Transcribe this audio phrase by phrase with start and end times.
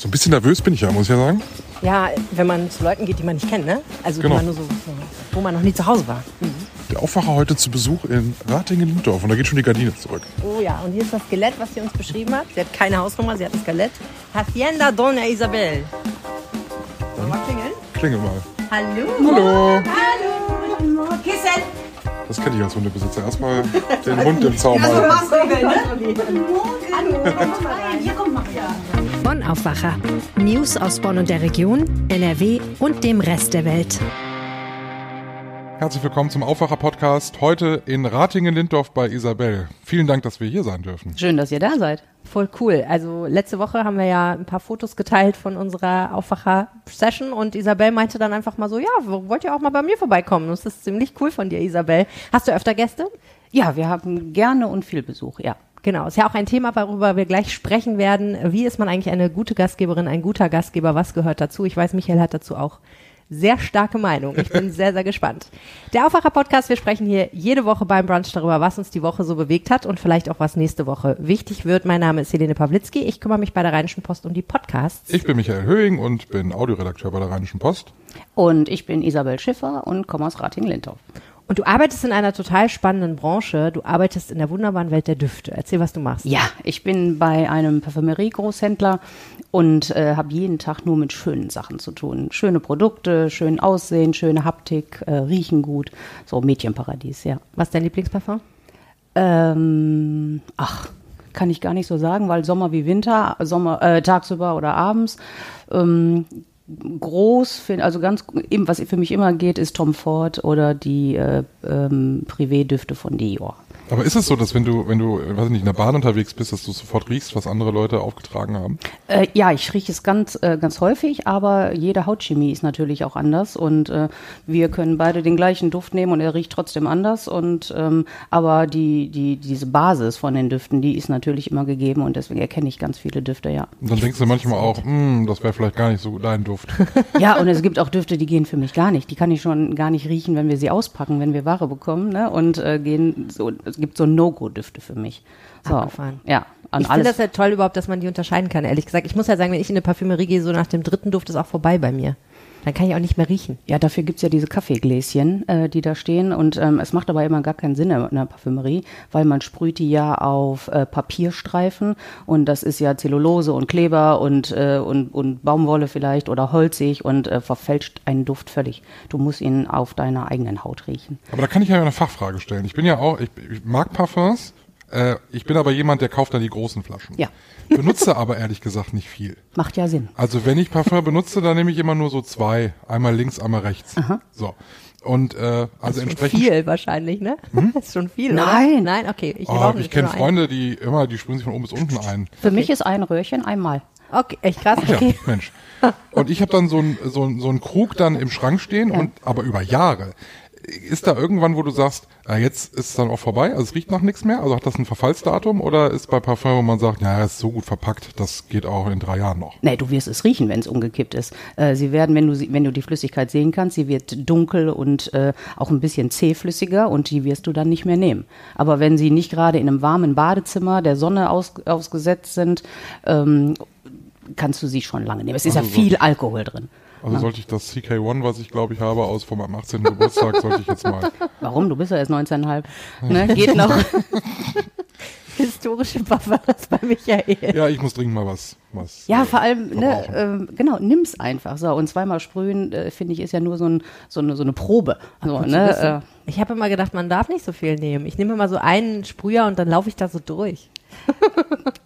[0.00, 1.42] So ein bisschen nervös bin ich ja, muss ich ja sagen.
[1.82, 3.82] Ja, wenn man zu Leuten geht, die man nicht kennt, ne?
[4.02, 4.32] Also Genau.
[4.32, 4.62] wo, man nur so,
[5.32, 6.24] wo man noch nie zu Hause war.
[6.40, 6.54] Mhm.
[6.90, 10.22] Der Aufwacher heute zu Besuch in Ratingen-Lindorf und da geht schon die Gardine zurück.
[10.42, 12.46] Oh ja, und hier ist das Skelett, was sie uns beschrieben hat.
[12.54, 13.90] Sie hat keine Hausnummer, sie hat ein Skelett.
[14.32, 15.84] Hacienda Dona Isabel.
[17.18, 17.72] Wir mal klingeln?
[17.92, 18.40] Klingel mal.
[18.70, 19.06] Hallo.
[19.18, 19.82] Hallo!
[20.78, 21.08] Hallo.
[21.22, 21.62] Kissen.
[22.26, 23.22] Das kenne ich als Hundebesitzer.
[23.22, 23.62] Erstmal
[24.06, 25.10] den Hund im Zaum halten.
[29.30, 29.96] Bonn Aufwacher.
[30.34, 34.00] News aus Bonn und der Region, NRW und dem Rest der Welt.
[35.78, 37.40] Herzlich willkommen zum Aufwacher-Podcast.
[37.40, 39.68] Heute in Ratingen-Lindorf bei Isabel.
[39.84, 41.16] Vielen Dank, dass wir hier sein dürfen.
[41.16, 42.02] Schön, dass ihr da seid.
[42.24, 42.84] Voll cool.
[42.88, 47.92] Also letzte Woche haben wir ja ein paar Fotos geteilt von unserer Aufwacher-Session und Isabel
[47.92, 50.48] meinte dann einfach mal so, ja, wollt ihr auch mal bei mir vorbeikommen?
[50.48, 52.08] Das ist ziemlich cool von dir, Isabel.
[52.32, 53.06] Hast du öfter Gäste?
[53.52, 55.54] Ja, wir haben gerne und viel Besuch, ja.
[55.82, 58.36] Genau, ist ja auch ein Thema, worüber wir gleich sprechen werden.
[58.52, 60.94] Wie ist man eigentlich eine gute Gastgeberin, ein guter Gastgeber?
[60.94, 61.64] Was gehört dazu?
[61.64, 62.78] Ich weiß, Michael hat dazu auch
[63.30, 64.36] sehr starke Meinung.
[64.36, 65.46] Ich bin sehr, sehr gespannt.
[65.94, 69.36] Der Aufwacher-Podcast, wir sprechen hier jede Woche beim Brunch darüber, was uns die Woche so
[69.36, 71.84] bewegt hat und vielleicht auch was nächste Woche wichtig wird.
[71.84, 73.00] Mein Name ist Helene Pawlitzki.
[73.04, 75.14] Ich kümmere mich bei der Rheinischen Post um die Podcasts.
[75.14, 77.92] Ich bin Michael Höhing und bin Audioredakteur bei der Rheinischen Post.
[78.34, 80.98] Und ich bin Isabel Schiffer und komme aus Rating-Lindorf.
[81.50, 83.72] Und du arbeitest in einer total spannenden Branche.
[83.72, 85.50] Du arbeitest in der wunderbaren Welt der Düfte.
[85.50, 86.24] Erzähl, was du machst.
[86.24, 89.00] Ja, ich bin bei einem Parfümerie-Großhändler
[89.50, 92.28] und äh, habe jeden Tag nur mit schönen Sachen zu tun.
[92.30, 95.90] Schöne Produkte, schön aussehen, schöne Haptik, äh, riechen gut.
[96.24, 97.38] So Mädchenparadies, ja.
[97.56, 98.40] Was ist dein Lieblingsparfum?
[99.16, 100.86] Ähm, ach,
[101.32, 105.16] kann ich gar nicht so sagen, weil Sommer wie Winter, Sommer äh, tagsüber oder abends.
[105.72, 106.26] Ähm,
[107.00, 111.16] groß, find- also ganz, eben, was für mich immer geht, ist Tom Ford oder die
[111.16, 113.56] äh, ähm, Privé-Düfte von Dior.
[113.90, 115.94] Aber ist es so, dass wenn du, wenn du, weiß ich nicht, in der Bahn
[115.94, 118.78] unterwegs bist, dass du sofort riechst, was andere Leute aufgetragen haben?
[119.08, 123.16] Äh, ja, ich rieche es ganz, äh, ganz häufig, aber jede Hautchemie ist natürlich auch
[123.16, 124.08] anders und äh,
[124.46, 128.66] wir können beide den gleichen Duft nehmen und er riecht trotzdem anders und ähm, aber
[128.66, 132.68] die, die, diese Basis von den Düften, die ist natürlich immer gegeben und deswegen erkenne
[132.68, 133.68] ich ganz viele Düfte, ja.
[133.80, 136.68] Und dann denkst du manchmal auch, hm, das wäre vielleicht gar nicht so dein Duft.
[137.18, 139.10] Ja, und es gibt auch Düfte, die gehen für mich gar nicht.
[139.10, 142.08] Die kann ich schon gar nicht riechen, wenn wir sie auspacken, wenn wir Ware bekommen,
[142.08, 142.30] ne?
[142.30, 143.50] Und äh, gehen so,
[143.80, 145.22] gibt so No-Go-Düfte für mich.
[145.66, 146.20] So, Abgefahren.
[146.24, 146.46] ja,
[146.78, 149.06] Ich finde das halt toll überhaupt, dass man die unterscheiden kann, ehrlich gesagt.
[149.06, 151.28] Ich muss ja sagen, wenn ich in eine Parfümerie gehe, so nach dem dritten Duft
[151.28, 152.16] ist auch vorbei bei mir.
[152.64, 153.58] Dann kann ich auch nicht mehr riechen.
[153.66, 156.32] Ja, dafür gibt's ja diese Kaffeegläschen, äh, die da stehen.
[156.32, 159.78] Und ähm, es macht aber immer gar keinen Sinn in einer Parfümerie, weil man sprüht
[159.78, 165.14] die ja auf äh, Papierstreifen und das ist ja Zellulose und Kleber und, äh, und,
[165.14, 168.82] und Baumwolle vielleicht oder holzig und äh, verfälscht einen Duft völlig.
[169.08, 171.18] Du musst ihn auf deiner eigenen Haut riechen.
[171.32, 172.64] Aber da kann ich ja eine Fachfrage stellen.
[172.64, 174.54] Ich bin ja auch, ich, ich mag Parfums,
[174.90, 177.16] äh, ich bin aber jemand, der kauft dann die großen Flaschen.
[177.16, 177.28] Ja.
[177.68, 179.36] Benutze aber ehrlich gesagt nicht viel.
[179.56, 180.08] Macht ja Sinn.
[180.16, 182.74] Also wenn ich Parfum benutze, dann nehme ich immer nur so zwei.
[182.88, 183.94] Einmal links, einmal rechts.
[184.32, 184.54] So.
[185.02, 186.40] Und äh, also entsprechend.
[186.40, 187.36] Viel wahrscheinlich, ne?
[187.74, 188.72] Das ist schon viel, Nein.
[188.72, 188.80] Oder?
[188.82, 189.34] Nein, okay.
[189.38, 190.18] Ich, Oh, ich nicht kenne einen.
[190.18, 192.28] Freunde, die immer, die sprühen sich von oben bis unten ein.
[192.40, 193.82] Für mich ist ein Röhrchen einmal.
[194.12, 194.80] Okay, echt krass.
[194.88, 195.14] Ja, Okay.
[195.26, 195.52] Mensch.
[196.10, 198.90] Und ich habe dann so ein so ein so ein Krug dann im Schrank stehen
[198.90, 200.12] und aber über Jahre.
[200.62, 203.74] Ist da irgendwann, wo du sagst, ah, jetzt ist es dann auch vorbei, also es
[203.74, 204.42] riecht nach nichts mehr?
[204.42, 207.38] Also hat das ein Verfallsdatum oder ist bei Parfum, wo man sagt, ja, es ist
[207.38, 209.54] so gut verpackt, das geht auch in drei Jahren noch?
[209.62, 211.34] Nee, du wirst es riechen, wenn es umgekippt ist.
[211.56, 214.68] Äh, sie werden, wenn du, sie, wenn du die Flüssigkeit sehen kannst, sie wird dunkel
[214.68, 218.26] und äh, auch ein bisschen zähflüssiger und die wirst du dann nicht mehr nehmen.
[218.54, 222.62] Aber wenn sie nicht gerade in einem warmen Badezimmer der Sonne aus, ausgesetzt sind,
[223.06, 223.54] ähm,
[224.36, 225.36] kannst du sie schon lange nehmen.
[225.36, 226.68] Es ist Also ja viel Alkohol drin.
[227.02, 229.82] Also sollte ich das CK1, was ich glaube ich habe, aus meinem 18.
[229.82, 231.10] Geburtstag, sollte ich jetzt mal.
[231.40, 231.68] Warum?
[231.68, 232.64] Du bist ja erst 19,5.
[233.02, 233.34] Ne?
[233.34, 233.72] Geht noch.
[235.36, 237.54] Historische Parfums bei Michael.
[237.54, 238.56] Ja, ich muss dringend mal was.
[238.72, 241.56] was Ja, äh, vor allem, ne, ähm, genau, nimm's einfach.
[241.56, 244.42] So, und zweimal sprühen, äh, finde ich, ist ja nur so, ein, so, eine, so
[244.42, 244.98] eine Probe.
[245.24, 248.04] So, ne, äh, Ich habe immer gedacht, man darf nicht so viel nehmen.
[248.04, 250.68] Ich nehme immer so einen Sprüher und dann laufe ich da so durch.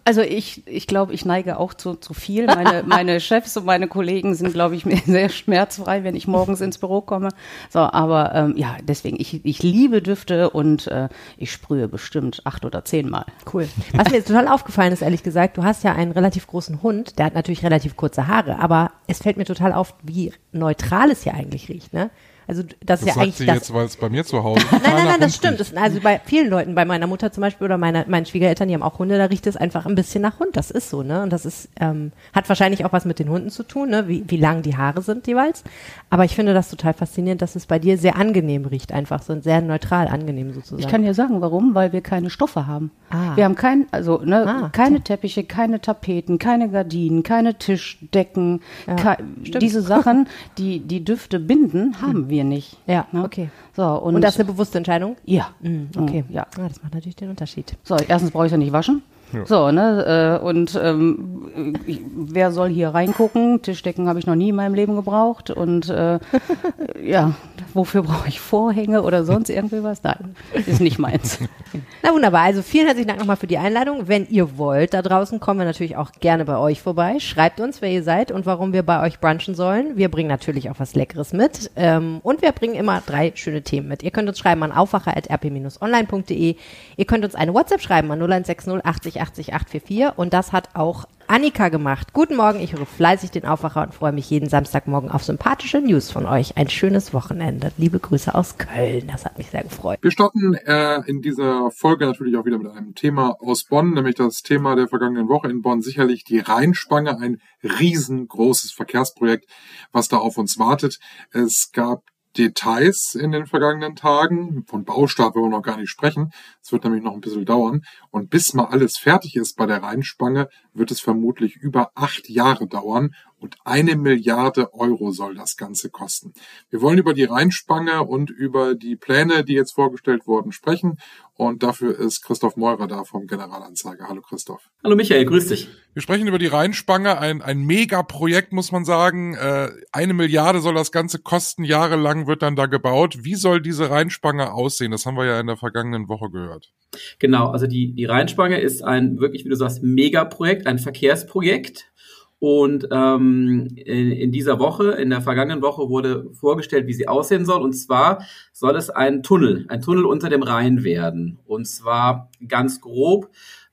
[0.07, 2.45] Also ich, ich glaube, ich neige auch zu, zu viel.
[2.45, 6.61] Meine, meine Chefs und meine Kollegen sind, glaube ich, mir sehr schmerzfrei, wenn ich morgens
[6.61, 7.29] ins Büro komme.
[7.71, 12.65] So, aber ähm, ja, deswegen, ich, ich liebe Düfte und äh, ich sprühe bestimmt acht
[12.65, 13.25] oder zehnmal.
[13.51, 13.67] Cool.
[13.93, 17.17] Was mir jetzt total aufgefallen ist, ehrlich gesagt, du hast ja einen relativ großen Hund,
[17.17, 21.23] der hat natürlich relativ kurze Haare, aber es fällt mir total auf, wie neutral es
[21.23, 22.11] hier eigentlich riecht, ne?
[22.47, 23.55] Also das, Das ist ja sagt eigentlich sie das.
[23.55, 25.59] jetzt, weil es bei mir zu Hause Nein, nein, nein, das stimmt.
[25.59, 28.73] Das, also bei vielen Leuten, bei meiner Mutter zum Beispiel oder meiner, meinen Schwiegereltern, die
[28.73, 30.55] haben auch Hunde, da riecht es einfach ein bisschen nach Hund.
[30.57, 31.23] Das ist so, ne?
[31.23, 34.07] Und das ist, ähm, hat wahrscheinlich auch was mit den Hunden zu tun, ne?
[34.07, 35.63] Wie, wie lang die Haare sind jeweils.
[36.09, 39.39] Aber ich finde das total faszinierend, dass es bei dir sehr angenehm riecht, einfach so
[39.41, 40.81] sehr neutral angenehm sozusagen.
[40.81, 42.91] Ich kann dir sagen, warum, weil wir keine Stoffe haben.
[43.09, 43.35] Ah.
[43.35, 49.17] Wir haben kein, also ne, Ah, keine Teppiche, keine Tapeten, keine Gardinen, keine Tischdecken, kei-
[49.43, 49.61] stimmt.
[49.61, 50.27] diese Sachen,
[50.57, 52.77] die die Düfte binden, haben wir nicht.
[52.87, 53.23] Ja, ne?
[53.23, 53.49] okay.
[53.75, 55.15] So und, Und das ist eine bewusste Entscheidung?
[55.25, 56.23] ja, Mhm, okay.
[56.27, 56.43] Mm, ja.
[56.57, 57.75] Ah, das macht natürlich den Unterschied.
[57.83, 59.01] So, erstens brauche ich ja nicht waschen.
[59.45, 61.81] So, ne, äh, und ähm,
[62.15, 63.61] wer soll hier reingucken?
[63.61, 65.49] Tischdecken habe ich noch nie in meinem Leben gebraucht.
[65.49, 66.19] Und äh,
[67.03, 67.33] ja,
[67.73, 70.03] wofür brauche ich Vorhänge oder sonst irgendwie was?
[70.03, 71.39] Nein, ist nicht meins.
[72.03, 74.07] Na wunderbar, also vielen herzlichen Dank nochmal für die Einladung.
[74.07, 77.19] Wenn ihr wollt, da draußen kommen wir natürlich auch gerne bei euch vorbei.
[77.19, 79.97] Schreibt uns, wer ihr seid und warum wir bei euch brunchen sollen.
[79.97, 83.87] Wir bringen natürlich auch was Leckeres mit ähm, und wir bringen immer drei schöne Themen
[83.87, 84.03] mit.
[84.03, 86.55] Ihr könnt uns schreiben an aufwacher.rp-online.de.
[86.97, 91.05] Ihr könnt uns eine WhatsApp schreiben an 0160 80 80 844 und das hat auch
[91.27, 92.13] Annika gemacht.
[92.13, 96.11] Guten Morgen, ich höre fleißig den Aufwacher und freue mich jeden Samstagmorgen auf sympathische News
[96.11, 96.55] von euch.
[96.57, 97.71] Ein schönes Wochenende.
[97.77, 99.97] Liebe Grüße aus Köln, das hat mich sehr gefreut.
[100.01, 104.15] Wir starten äh, in dieser Folge natürlich auch wieder mit einem Thema aus Bonn, nämlich
[104.15, 105.81] das Thema der vergangenen Woche in Bonn.
[105.81, 109.49] Sicherlich die Rheinspange, ein riesengroßes Verkehrsprojekt,
[109.91, 110.99] was da auf uns wartet.
[111.31, 112.03] Es gab
[112.37, 114.65] Details in den vergangenen Tagen.
[114.67, 116.31] Von Baustart wollen wir noch gar nicht sprechen.
[116.61, 117.83] Es wird nämlich noch ein bisschen dauern.
[118.11, 122.67] Und bis mal alles fertig ist bei der Rheinspange, wird es vermutlich über acht Jahre
[122.67, 123.13] dauern.
[123.45, 126.33] Und eine Milliarde Euro soll das Ganze kosten.
[126.71, 130.97] Wir wollen über die Rheinspange und über die Pläne, die jetzt vorgestellt wurden, sprechen.
[131.35, 134.07] Und dafür ist Christoph Meurer da vom Generalanzeiger.
[134.07, 134.71] Hallo Christoph.
[134.83, 135.67] Hallo Michael, grüß dich.
[135.93, 139.35] Wir sprechen über die Rheinspange, ein, ein Megaprojekt, muss man sagen.
[139.35, 143.19] Äh, eine Milliarde soll das Ganze kosten, jahrelang wird dann da gebaut.
[143.21, 144.89] Wie soll diese Rheinspange aussehen?
[144.89, 146.73] Das haben wir ja in der vergangenen Woche gehört.
[147.19, 151.91] Genau, also die, die Rheinspange ist ein wirklich, wie du sagst, Megaprojekt, ein Verkehrsprojekt.
[152.39, 157.45] Und ähm, in, in dieser Woche, in der vergangenen Woche wurde vorgestellt, wie sie aussehen
[157.45, 157.61] soll.
[157.61, 161.39] Und zwar soll es ein Tunnel, ein Tunnel unter dem Rhein werden.
[161.45, 163.29] Und zwar ganz grob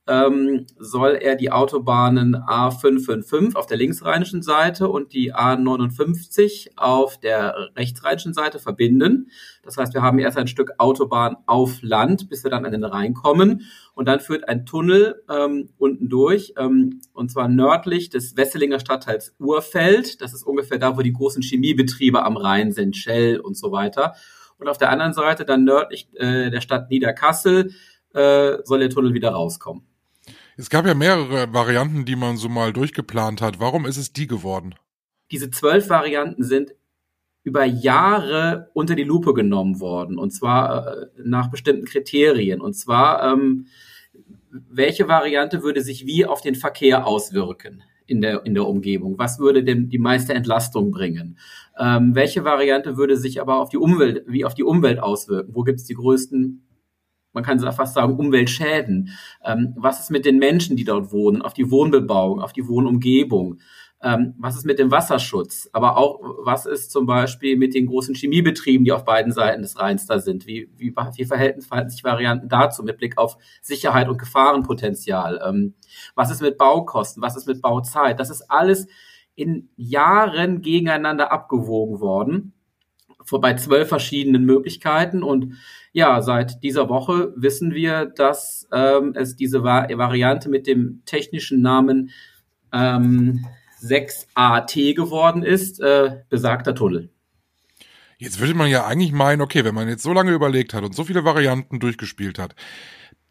[0.09, 7.71] ähm, soll er die Autobahnen A555 auf der linksrheinischen Seite und die A59 auf der
[7.77, 9.31] rechtsrheinischen Seite verbinden.
[9.63, 12.85] Das heißt, wir haben erst ein Stück Autobahn auf Land, bis wir dann an den
[12.85, 13.63] Rhein kommen.
[13.95, 19.35] Und dann führt ein Tunnel ähm, unten durch, ähm, und zwar nördlich des Wesselinger Stadtteils
[19.39, 20.21] Urfeld.
[20.21, 24.15] Das ist ungefähr da, wo die großen Chemiebetriebe am Rhein sind, Shell und so weiter.
[24.59, 27.73] Und auf der anderen Seite, dann nördlich äh, der Stadt Niederkassel,
[28.15, 29.92] äh, soll der Tunnel wieder rauskommen.
[30.57, 33.59] Es gab ja mehrere Varianten, die man so mal durchgeplant hat.
[33.59, 34.75] Warum ist es die geworden?
[35.31, 36.75] Diese zwölf Varianten sind
[37.43, 42.61] über Jahre unter die Lupe genommen worden und zwar äh, nach bestimmten Kriterien.
[42.61, 43.67] Und zwar, ähm,
[44.51, 49.19] welche Variante würde sich wie auf den Verkehr auswirken in der, in der Umgebung?
[49.19, 51.39] Was würde denn die meiste Entlastung bringen?
[51.79, 55.55] Ähm, welche Variante würde sich aber auf die Umwelt, wie auf die Umwelt auswirken?
[55.55, 56.63] Wo gibt es die größten
[57.33, 59.11] man kann fast sagen, Umweltschäden.
[59.45, 63.61] Ähm, was ist mit den Menschen, die dort wohnen, auf die Wohnbebauung, auf die Wohnumgebung?
[64.03, 65.71] Ähm, was ist mit dem Wasserschutz?
[65.73, 69.79] Aber auch, was ist zum Beispiel mit den großen Chemiebetrieben, die auf beiden Seiten des
[69.79, 70.47] Rheins da sind?
[70.47, 75.41] Wie, wie, wie verhalten, verhalten sich Varianten dazu mit Blick auf Sicherheit und Gefahrenpotenzial?
[75.47, 75.75] Ähm,
[76.17, 77.23] was ist mit Baukosten?
[77.23, 78.19] Was ist mit Bauzeit?
[78.19, 78.89] Das ist alles
[79.35, 82.55] in Jahren gegeneinander abgewogen worden
[83.41, 85.23] bei zwölf verschiedenen Möglichkeiten.
[85.23, 85.55] Und
[85.93, 91.61] ja, seit dieser Woche wissen wir, dass ähm, es diese Va Variante mit dem technischen
[91.61, 92.11] Namen
[92.73, 93.47] ähm,
[93.83, 97.11] 6AT geworden ist, äh, besagter Tunnel.
[98.17, 100.95] Jetzt würde man ja eigentlich meinen, okay, wenn man jetzt so lange überlegt hat und
[100.95, 102.55] so viele Varianten durchgespielt hat,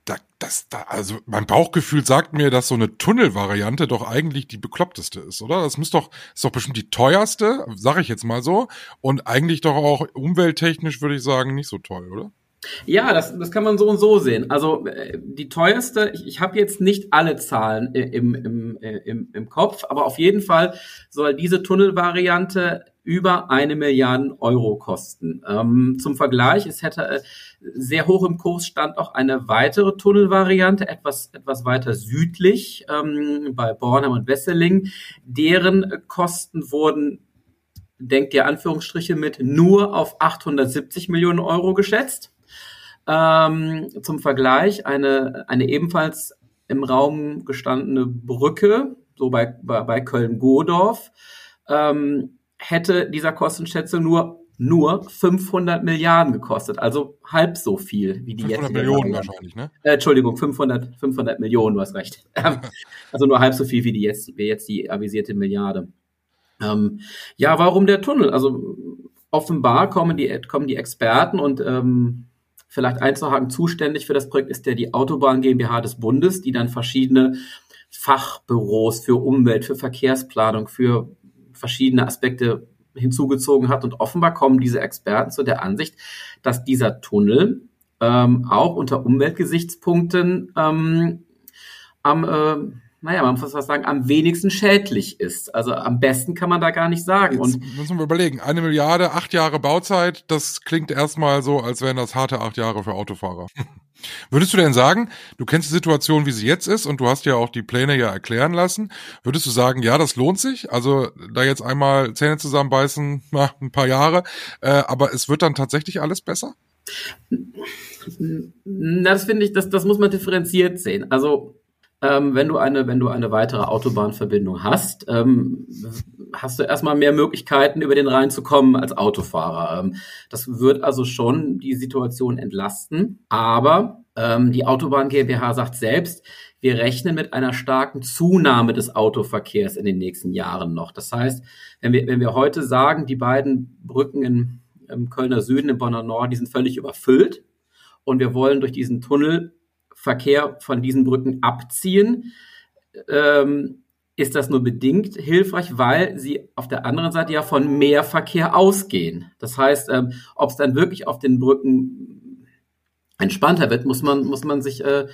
[0.05, 4.57] da, das, da, also mein Bauchgefühl sagt mir, dass so eine Tunnelvariante doch eigentlich die
[4.57, 5.61] bekloppteste ist, oder?
[5.61, 8.67] Das muss doch, ist doch bestimmt die teuerste, sage ich jetzt mal so,
[8.99, 12.31] und eigentlich doch auch umwelttechnisch würde ich sagen nicht so toll, oder?
[12.85, 14.51] Ja, das, das kann man so und so sehen.
[14.51, 19.49] Also äh, die teuerste, ich, ich habe jetzt nicht alle Zahlen im, im, im, im
[19.49, 20.75] Kopf, aber auf jeden Fall
[21.09, 25.41] soll diese Tunnelvariante über eine Milliarde Euro kosten.
[25.47, 27.21] Ähm, zum Vergleich, es hätte äh,
[27.73, 33.73] sehr hoch im Kurs stand auch eine weitere Tunnelvariante, etwas, etwas weiter südlich ähm, bei
[33.73, 34.89] Bornheim und Wesseling.
[35.25, 37.25] Deren Kosten wurden,
[37.97, 42.30] denkt ihr Anführungsstriche mit, nur auf 870 Millionen Euro geschätzt.
[43.07, 46.33] Ähm, zum Vergleich eine, eine ebenfalls
[46.67, 51.11] im Raum gestandene Brücke, so bei, bei, bei Köln-Godorf,
[51.67, 58.43] ähm, hätte dieser Kostenschätzung nur nur 500 Milliarden gekostet, also halb so viel wie die
[58.43, 59.27] 500 jetzige Millionen Variante.
[59.27, 59.71] wahrscheinlich, ne?
[59.81, 62.23] Äh, Entschuldigung, 500, 500 Millionen, du hast recht.
[63.11, 65.87] also nur halb so viel wie die jetzt, wie jetzt die avisierte Milliarde.
[66.61, 66.99] Ähm,
[67.37, 68.29] ja, warum der Tunnel?
[68.29, 68.77] Also
[69.31, 72.27] offenbar kommen die, kommen die Experten und ähm,
[72.71, 76.69] vielleicht einzuhaken, zuständig für das Projekt ist ja die Autobahn GmbH des Bundes, die dann
[76.69, 77.35] verschiedene
[77.89, 81.09] Fachbüros für Umwelt, für Verkehrsplanung, für
[81.51, 83.83] verschiedene Aspekte hinzugezogen hat.
[83.83, 85.95] Und offenbar kommen diese Experten zu der Ansicht,
[86.43, 87.67] dass dieser Tunnel
[87.99, 91.25] ähm, auch unter Umweltgesichtspunkten ähm,
[92.03, 92.73] am, äh,
[93.03, 95.53] naja, man muss was sagen, am wenigsten schädlich ist.
[95.55, 97.37] Also am besten kann man da gar nicht sagen.
[97.37, 101.81] Jetzt Und müssen wir überlegen, eine Milliarde, acht Jahre Bauzeit, das klingt erstmal so, als
[101.81, 103.47] wären das harte acht Jahre für Autofahrer.
[104.29, 107.25] Würdest du denn sagen, du kennst die Situation, wie sie jetzt ist, und du hast
[107.25, 108.91] ja auch die Pläne ja erklären lassen.
[109.23, 110.71] Würdest du sagen, ja, das lohnt sich?
[110.71, 114.23] Also da jetzt einmal Zähne zusammenbeißen, na, ein paar Jahre,
[114.61, 116.53] äh, aber es wird dann tatsächlich alles besser?
[118.65, 121.11] Na, das finde ich, das, das muss man differenziert sehen.
[121.11, 121.60] Also
[122.01, 125.67] ähm, wenn du eine, wenn du eine weitere Autobahnverbindung hast, ähm,
[126.33, 129.79] hast du erstmal mehr Möglichkeiten, über den Rhein zu kommen als Autofahrer.
[129.79, 129.95] Ähm,
[130.29, 133.25] das wird also schon die Situation entlasten.
[133.29, 136.25] Aber ähm, die Autobahn GmbH sagt selbst,
[136.59, 140.91] wir rechnen mit einer starken Zunahme des Autoverkehrs in den nächsten Jahren noch.
[140.91, 141.43] Das heißt,
[141.81, 146.03] wenn wir, wenn wir heute sagen, die beiden Brücken in, im Kölner Süden, im Bonner
[146.03, 147.43] Norden, die sind völlig überfüllt
[148.03, 149.53] und wir wollen durch diesen Tunnel
[150.01, 152.33] Verkehr von diesen Brücken abziehen,
[153.07, 153.83] ähm,
[154.15, 158.55] ist das nur bedingt hilfreich, weil sie auf der anderen Seite ja von mehr Verkehr
[158.55, 159.31] ausgehen.
[159.39, 162.47] Das heißt, ähm, ob es dann wirklich auf den Brücken
[163.19, 165.07] entspannter wird, muss man, muss man sich, äh,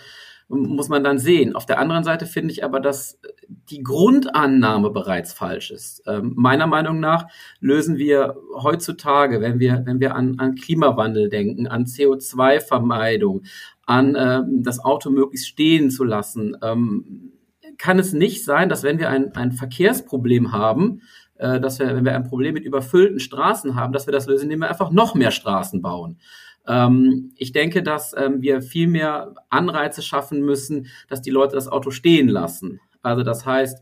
[0.48, 1.56] muss man dann sehen.
[1.56, 6.04] Auf der anderen Seite finde ich aber, dass die Grundannahme bereits falsch ist.
[6.08, 7.28] Ähm, meiner Meinung nach
[7.60, 13.44] lösen wir heutzutage, wenn wir, wenn wir an, an Klimawandel denken, an CO2-Vermeidung,
[13.88, 17.32] an äh, das Auto möglichst stehen zu lassen, ähm,
[17.78, 21.02] kann es nicht sein, dass wenn wir ein, ein Verkehrsproblem haben,
[21.38, 24.46] äh, dass wir, wenn wir ein Problem mit überfüllten Straßen haben, dass wir das lösen,
[24.46, 26.20] indem wir einfach noch mehr Straßen bauen.
[26.68, 31.70] Ähm, ich denke, dass ähm, wir viel mehr Anreize schaffen müssen, dass die Leute das
[31.70, 32.82] Auto stehen lassen.
[33.02, 33.80] Also das heißt,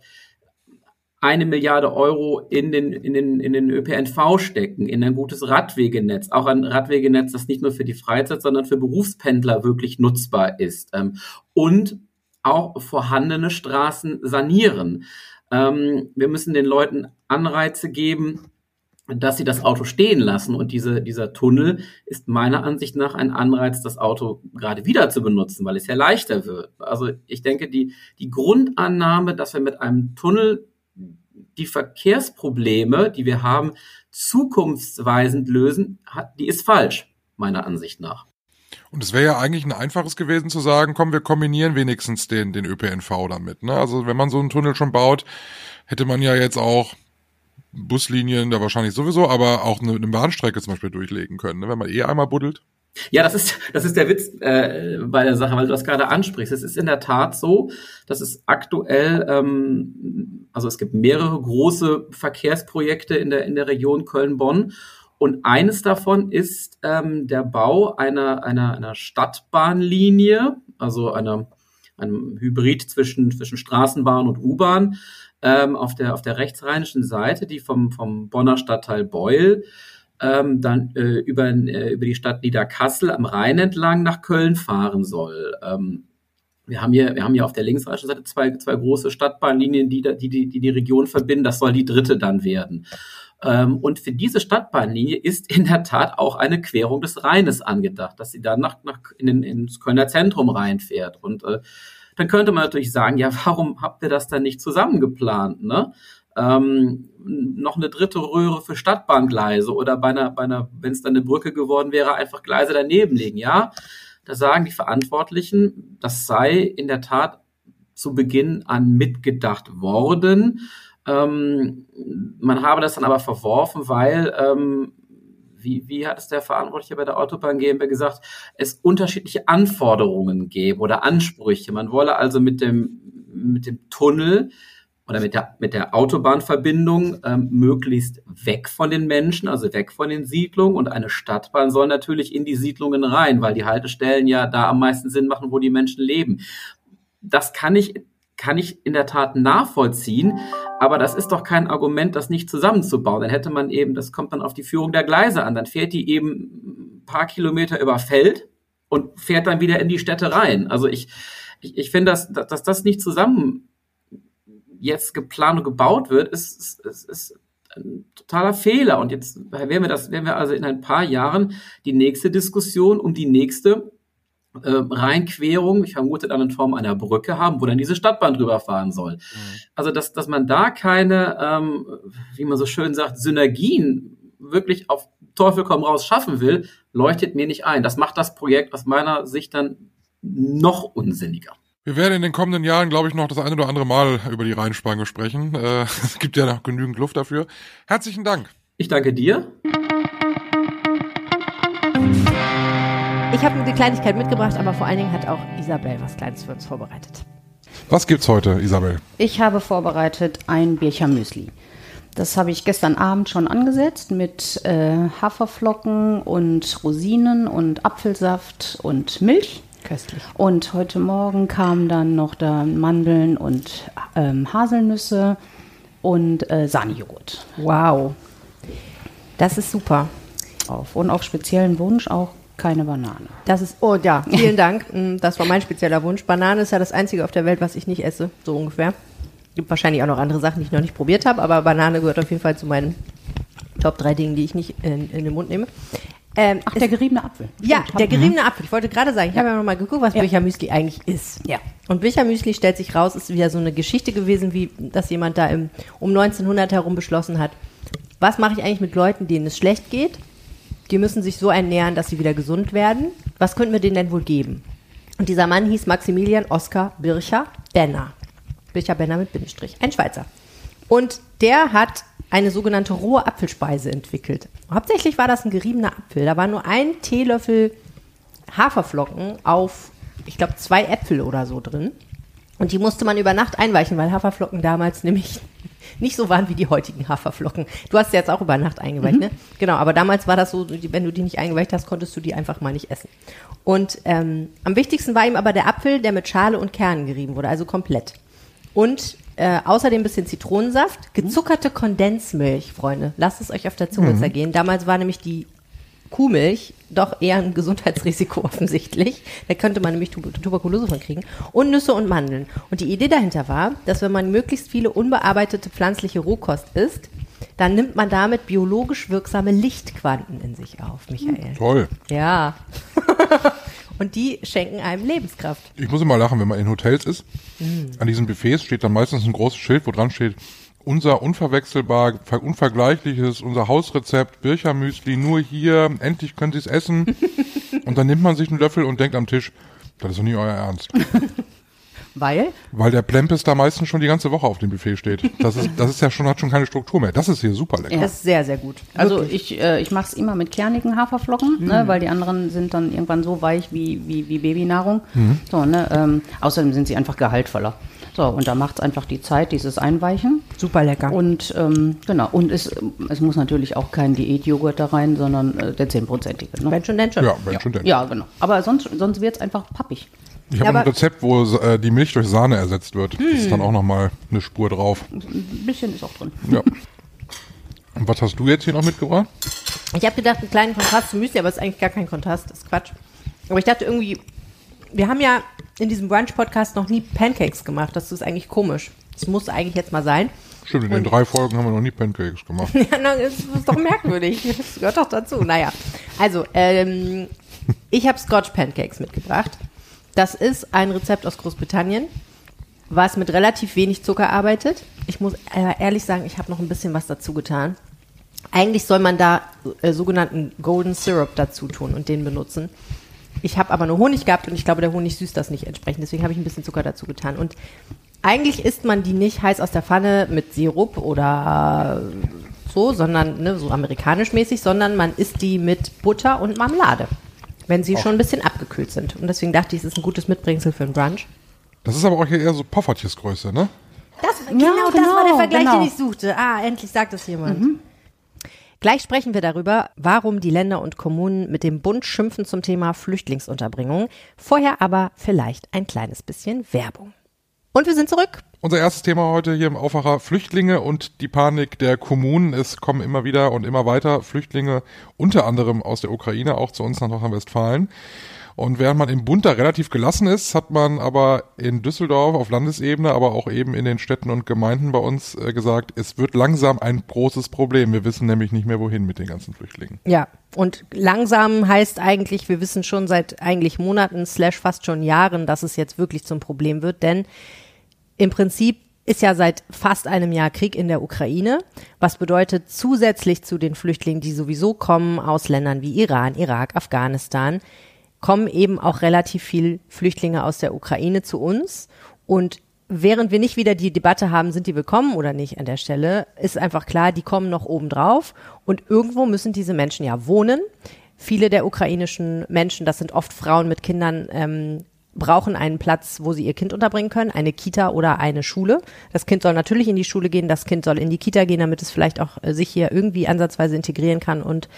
[1.26, 6.30] eine Milliarde Euro in den, in den, in den ÖPNV stecken, in ein gutes Radwegenetz,
[6.30, 10.92] auch ein Radwegenetz, das nicht nur für die Freizeit, sondern für Berufspendler wirklich nutzbar ist.
[10.94, 11.18] Ähm,
[11.54, 11.98] und
[12.44, 15.06] auch vorhandene Straßen sanieren.
[15.50, 18.52] Ähm, wir müssen den Leuten Anreize geben,
[19.08, 20.54] dass sie das Auto stehen lassen.
[20.54, 25.24] Und diese, dieser Tunnel ist meiner Ansicht nach ein Anreiz, das Auto gerade wieder zu
[25.24, 26.70] benutzen, weil es ja leichter wird.
[26.78, 30.68] Also ich denke, die, die Grundannahme, dass wir mit einem Tunnel
[31.58, 33.74] die Verkehrsprobleme, die wir haben,
[34.12, 36.00] zukunftsweisend lösen,
[36.40, 38.26] die ist falsch, meiner Ansicht nach.
[38.92, 42.54] Und es wäre ja eigentlich ein einfaches gewesen zu sagen, komm, wir kombinieren wenigstens den,
[42.54, 43.64] den ÖPNV damit.
[43.64, 43.74] Ne?
[43.74, 45.26] Also wenn man so einen Tunnel schon baut,
[45.86, 46.94] hätte man ja jetzt auch
[47.72, 51.68] Buslinien da wahrscheinlich sowieso, aber auch eine, eine Bahnstrecke zum Beispiel durchlegen können, ne?
[51.68, 52.62] wenn man eh einmal buddelt.
[53.12, 56.08] Ja, das ist, das ist der Witz äh, bei der Sache, weil du das gerade
[56.08, 56.54] ansprichst.
[56.54, 57.70] Es ist in der Tat so,
[58.08, 64.06] dass es aktuell, ähm, also es gibt mehrere große Verkehrsprojekte in der, in der Region
[64.06, 64.72] Köln-Bonn.
[65.18, 71.50] Und eines davon ist ähm, der Bau einer, einer, einer Stadtbahnlinie, also einer,
[71.98, 74.98] einem Hybrid zwischen, zwischen Straßenbahn und U-Bahn
[75.42, 79.64] ähm, auf, der, auf der rechtsrheinischen Seite, die vom, vom Bonner Stadtteil Beul
[80.22, 85.04] ähm, dann äh, über, äh, über die Stadt Niederkassel am Rhein entlang nach Köln fahren
[85.04, 85.54] soll.
[85.62, 86.06] Ähm,
[86.68, 90.02] wir haben hier, wir haben hier auf der linksrheinischen Seite zwei, zwei große Stadtbahnlinien, die,
[90.02, 91.44] die, die, die die Region verbinden.
[91.44, 92.88] Das soll die dritte dann werden.
[93.44, 98.20] Ähm, und für diese Stadtbahnlinie ist in der Tat auch eine Querung des Rheines angedacht,
[98.20, 101.22] dass sie dann nach, nach in, in, ins Kölner Zentrum reinfährt.
[101.22, 101.60] Und äh,
[102.16, 105.64] dann könnte man natürlich sagen, ja, warum habt ihr das dann nicht zusammengeplant?
[105.64, 105.92] Ne?
[106.36, 111.16] Ähm, noch eine dritte Röhre für Stadtbahngleise oder bei einer, bei einer, wenn es dann
[111.16, 113.38] eine Brücke geworden wäre, einfach Gleise daneben legen.
[113.38, 113.72] Ja,
[114.26, 117.42] da sagen die Verantwortlichen, das sei in der Tat
[117.94, 120.60] zu Beginn an mitgedacht worden.
[121.08, 121.88] Ähm,
[122.40, 124.94] man habe das dann aber verworfen, weil ähm,
[125.56, 128.26] wie, wie hat es der Verantwortliche bei der Autobahn GmbH gesagt,
[128.58, 131.72] es unterschiedliche Anforderungen gäbe oder Ansprüche.
[131.72, 133.02] Man wolle also mit dem,
[133.34, 134.52] mit dem Tunnel
[135.08, 140.10] oder mit der, mit der Autobahnverbindung ähm, möglichst weg von den Menschen, also weg von
[140.10, 140.76] den Siedlungen.
[140.76, 144.80] Und eine Stadtbahn soll natürlich in die Siedlungen rein, weil die Haltestellen ja da am
[144.80, 146.40] meisten Sinn machen, wo die Menschen leben.
[147.22, 147.94] Das kann ich
[148.38, 150.40] kann ich in der Tat nachvollziehen.
[150.80, 153.22] Aber das ist doch kein Argument, das nicht zusammenzubauen.
[153.22, 155.56] Dann hätte man eben, das kommt dann auf die Führung der Gleise an.
[155.56, 158.48] Dann fährt die eben ein paar Kilometer über Feld
[158.90, 160.68] und fährt dann wieder in die Städte rein.
[160.68, 161.08] Also ich,
[161.62, 163.70] ich, ich finde, dass, dass das nicht zusammen
[164.86, 167.40] jetzt geplant und gebaut wird, ist, ist, ist, ist
[167.76, 169.00] ein totaler Fehler.
[169.00, 173.00] Und jetzt werden wir das, werden wir also in ein paar Jahren die nächste Diskussion
[173.00, 173.92] um die nächste
[174.64, 178.60] äh, Rheinquerung, ich vermute dann in Form einer Brücke haben, wo dann diese Stadtbahn drüber
[178.62, 179.16] fahren soll.
[179.16, 179.20] Mhm.
[179.76, 181.86] Also, dass, dass man da keine, ähm,
[182.36, 187.48] wie man so schön sagt, Synergien wirklich auf Teufel komm raus schaffen will, leuchtet mir
[187.48, 187.84] nicht ein.
[187.84, 191.52] Das macht das Projekt aus meiner Sicht dann noch unsinniger.
[191.88, 194.44] Wir werden in den kommenden Jahren, glaube ich, noch das eine oder andere Mal über
[194.44, 195.54] die Rheinspange sprechen.
[195.54, 197.46] Äh, es gibt ja noch genügend Luft dafür.
[197.86, 198.50] Herzlichen Dank.
[198.78, 199.46] Ich danke dir.
[203.34, 206.54] Ich habe eine Kleinigkeit mitgebracht, aber vor allen Dingen hat auch Isabel was Kleines für
[206.54, 207.24] uns vorbereitet.
[207.92, 208.98] Was gibt's heute, Isabel?
[209.20, 211.52] Ich habe vorbereitet ein Biercher Müsli.
[212.16, 219.22] Das habe ich gestern Abend schon angesetzt mit äh, Haferflocken und Rosinen und Apfelsaft und
[219.22, 219.62] Milch.
[219.86, 220.24] Köstlich.
[220.34, 225.38] Und heute Morgen kamen dann noch da Mandeln und ähm, Haselnüsse
[226.02, 227.46] und äh, Sahnejoghurt.
[227.58, 228.14] Wow.
[229.38, 230.10] Das ist super.
[230.68, 230.96] Auf.
[230.96, 233.28] Und auf speziellen Wunsch auch keine Banane.
[233.46, 234.92] Das ist, oh ja, vielen Dank.
[234.92, 236.24] Mm, das war mein spezieller Wunsch.
[236.24, 238.94] Banane ist ja das einzige auf der Welt, was ich nicht esse, so ungefähr.
[239.54, 242.18] Gibt wahrscheinlich auch noch andere Sachen, die ich noch nicht probiert habe, aber Banane gehört
[242.18, 242.96] auf jeden Fall zu meinen
[243.82, 245.68] Top 3 Dingen, die ich nicht in, in den Mund nehme.
[246.38, 247.48] Ähm, Ach, der geriebene Apfel.
[247.62, 248.48] Ja, Stimmt, der geriebene mhm.
[248.48, 248.66] Apfel.
[248.66, 249.40] Ich wollte gerade sagen, ich ja.
[249.40, 250.22] habe ja noch mal geguckt, was ja.
[250.22, 251.40] Büchermüsli eigentlich ist.
[251.48, 251.60] Ja.
[251.88, 255.48] Und Büchermüsli stellt sich raus, ist wieder so eine Geschichte gewesen, wie dass jemand da
[255.48, 257.52] im, um 1900 herum beschlossen hat,
[258.20, 260.18] was mache ich eigentlich mit Leuten, denen es schlecht geht?
[260.92, 263.08] Die müssen sich so ernähren, dass sie wieder gesund werden.
[263.38, 264.64] Was könnten wir denen denn wohl geben?
[265.18, 268.14] Und dieser Mann hieß Maximilian Oskar Bircher Benner.
[268.74, 269.76] Bircher Benner mit Bindestrich.
[269.80, 270.26] Ein Schweizer.
[270.88, 274.50] Und der hat eine sogenannte rohe Apfelspeise entwickelt.
[274.72, 276.26] Hauptsächlich war das ein geriebener Apfel.
[276.26, 277.72] Da war nur ein Teelöffel
[278.56, 279.92] Haferflocken auf,
[280.26, 281.92] ich glaube, zwei Äpfel oder so drin.
[282.58, 285.42] Und die musste man über Nacht einweichen, weil Haferflocken damals nämlich
[286.00, 287.66] nicht so waren wie die heutigen Haferflocken.
[287.90, 289.22] Du hast sie jetzt auch über Nacht eingeweicht, mhm.
[289.22, 289.30] ne?
[289.60, 292.34] Genau, aber damals war das so, wenn du die nicht eingeweicht hast, konntest du die
[292.34, 293.10] einfach mal nicht essen.
[293.64, 297.36] Und ähm, am wichtigsten war ihm aber der Apfel, der mit Schale und Kernen gerieben
[297.36, 298.14] wurde, also komplett.
[298.74, 303.14] Und äh, außerdem ein bisschen Zitronensaft, gezuckerte Kondensmilch, Freunde.
[303.18, 304.20] Lasst es euch auf der Zunge mhm.
[304.20, 304.52] zergehen.
[304.52, 305.48] Damals war nämlich die
[306.10, 309.24] Kuhmilch doch eher ein Gesundheitsrisiko offensichtlich.
[309.48, 311.22] Da könnte man nämlich Tuberkulose von kriegen.
[311.52, 312.46] Und Nüsse und Mandeln.
[312.72, 317.10] Und die Idee dahinter war, dass wenn man möglichst viele unbearbeitete pflanzliche Rohkost isst,
[317.58, 321.56] dann nimmt man damit biologisch wirksame Lichtquanten in sich auf, Michael.
[321.58, 321.88] Toll.
[322.10, 322.56] Ja.
[323.98, 325.62] Und die schenken einem Lebenskraft.
[325.78, 327.26] Ich muss immer lachen, wenn man in Hotels ist.
[327.60, 328.00] Mm.
[328.00, 330.36] An diesen Buffets steht dann meistens ein großes Schild, wo dran steht,
[330.84, 337.16] unser unverwechselbar, unvergleichliches, unser Hausrezept, Birchermüsli, nur hier, endlich können Sie es essen.
[337.86, 339.52] und dann nimmt man sich einen Löffel und denkt am Tisch,
[339.98, 340.90] das ist doch nie euer Ernst.
[342.16, 342.48] Weil?
[342.72, 345.22] Weil der Plempes da meistens schon die ganze Woche auf dem Buffet steht.
[345.40, 347.12] Das ist, das ist ja schon, hat schon keine Struktur mehr.
[347.12, 348.00] Das ist hier super lecker.
[348.00, 348.78] Das ist sehr, sehr gut.
[348.96, 351.68] Also ich, äh, ich mache es immer mit kernigen Haferflocken, mhm.
[351.68, 355.02] ne, weil die anderen sind dann irgendwann so weich wie, wie, wie Babynahrung.
[355.14, 355.40] Mhm.
[355.52, 357.74] So, ne, ähm, außerdem sind sie einfach gehaltvoller.
[358.16, 360.42] So, und da macht es einfach die Zeit, dieses Einweichen.
[360.58, 361.12] Super lecker.
[361.12, 362.74] Und ähm, genau, und es,
[363.10, 366.64] es muss natürlich auch kein Diätjoghurt da rein, sondern äh, der 10-prozentige.
[366.64, 366.72] Ne?
[366.72, 367.26] Wenn schon, denn schon.
[367.26, 367.60] Ja, wenn ja.
[367.60, 367.86] schon, denn.
[367.86, 368.24] Ja, genau.
[368.40, 370.08] Aber sonst, sonst wird es einfach pappig.
[370.52, 373.18] Ich habe ein Rezept, wo äh, die Milch durch Sahne ersetzt wird.
[373.18, 373.32] Hm.
[373.32, 375.04] Das ist dann auch nochmal eine Spur drauf.
[375.12, 376.32] Ein bisschen ist auch drin.
[376.52, 376.62] Ja.
[377.96, 379.28] Und was hast du jetzt hier noch mitgebracht?
[379.96, 382.50] Ich habe gedacht, einen kleinen Kontrast zu Müsli, aber es ist eigentlich gar kein Kontrast,
[382.50, 382.92] das ist Quatsch.
[383.50, 384.20] Aber ich dachte irgendwie,
[384.92, 385.42] wir haben ja
[385.80, 387.96] in diesem Brunch-Podcast noch nie Pancakes gemacht.
[387.96, 388.92] Das ist eigentlich komisch.
[389.14, 390.30] Das muss eigentlich jetzt mal sein.
[390.66, 392.74] Stimmt, in den drei Folgen haben wir noch nie Pancakes gemacht.
[392.74, 394.42] ja, na, das ist doch merkwürdig.
[394.58, 395.44] Das gehört doch dazu.
[395.44, 395.72] Naja,
[396.18, 397.28] also, ähm,
[397.92, 399.52] ich habe Scotch Pancakes mitgebracht.
[400.16, 402.08] Das ist ein Rezept aus Großbritannien,
[402.90, 404.84] was mit relativ wenig Zucker arbeitet.
[405.08, 407.76] Ich muss ehrlich sagen, ich habe noch ein bisschen was dazu getan.
[408.52, 409.42] Eigentlich soll man da
[409.82, 412.70] äh, sogenannten Golden Syrup dazu tun und den benutzen.
[413.42, 416.02] Ich habe aber nur Honig gehabt und ich glaube, der Honig süßt das nicht entsprechend.
[416.02, 417.36] Deswegen habe ich ein bisschen Zucker dazu getan.
[417.36, 417.56] Und
[418.22, 422.04] eigentlich isst man die nicht heiß aus der Pfanne mit Sirup oder
[422.74, 427.08] so, sondern ne, so amerikanisch mäßig, sondern man isst die mit Butter und Marmelade
[427.68, 428.02] wenn sie auch.
[428.02, 429.16] schon ein bisschen abgekühlt sind.
[429.16, 431.28] Und deswegen dachte ich, es ist ein gutes Mitbringsel für einen Brunch.
[431.84, 433.70] Das ist aber auch hier eher so Poffertjesgröße, ne?
[434.22, 435.80] Das, genau, ja, genau, das war der genau, Vergleich, genau.
[435.80, 436.38] den ich suchte.
[436.38, 437.60] Ah, endlich sagt das jemand.
[437.60, 437.80] Mhm.
[438.80, 442.94] Gleich sprechen wir darüber, warum die Länder und Kommunen mit dem Bund schimpfen zum Thema
[442.94, 444.10] Flüchtlingsunterbringung.
[444.38, 447.14] Vorher aber vielleicht ein kleines bisschen Werbung.
[447.74, 448.44] Und wir sind zurück.
[448.66, 452.56] Unser erstes Thema heute hier im Aufwacher Flüchtlinge und die Panik der Kommunen.
[452.56, 454.82] Es kommen immer wieder und immer weiter Flüchtlinge,
[455.18, 457.90] unter anderem aus der Ukraine, auch zu uns nach Nordrhein-Westfalen.
[458.56, 462.50] Und während man im Bund da relativ gelassen ist, hat man aber in Düsseldorf auf
[462.50, 466.34] Landesebene, aber auch eben in den Städten und Gemeinden bei uns äh, gesagt, es wird
[466.34, 467.94] langsam ein großes Problem.
[467.94, 470.00] Wir wissen nämlich nicht mehr, wohin mit den ganzen Flüchtlingen.
[470.08, 475.46] Ja, und langsam heißt eigentlich, wir wissen schon seit eigentlich Monaten slash fast schon Jahren,
[475.46, 477.26] dass es jetzt wirklich zum Problem wird, denn
[478.18, 481.60] im Prinzip ist ja seit fast einem Jahr Krieg in der Ukraine,
[482.00, 487.62] was bedeutet zusätzlich zu den Flüchtlingen, die sowieso kommen aus Ländern wie Iran, Irak, Afghanistan,
[488.20, 491.88] kommen eben auch relativ viel Flüchtlinge aus der Ukraine zu uns
[492.26, 495.78] und während wir nicht wieder die Debatte haben, sind die willkommen oder nicht an der
[495.78, 498.34] Stelle, ist einfach klar, die kommen noch oben drauf
[498.66, 500.60] und irgendwo müssen diese Menschen ja wohnen.
[501.18, 506.34] Viele der ukrainischen Menschen, das sind oft Frauen mit Kindern, ähm, brauchen einen Platz, wo
[506.34, 508.82] sie ihr Kind unterbringen können, eine Kita oder eine Schule.
[509.14, 511.60] Das Kind soll natürlich in die Schule gehen, das Kind soll in die Kita gehen,
[511.60, 514.70] damit es vielleicht auch äh, sich hier irgendwie ansatzweise integrieren kann und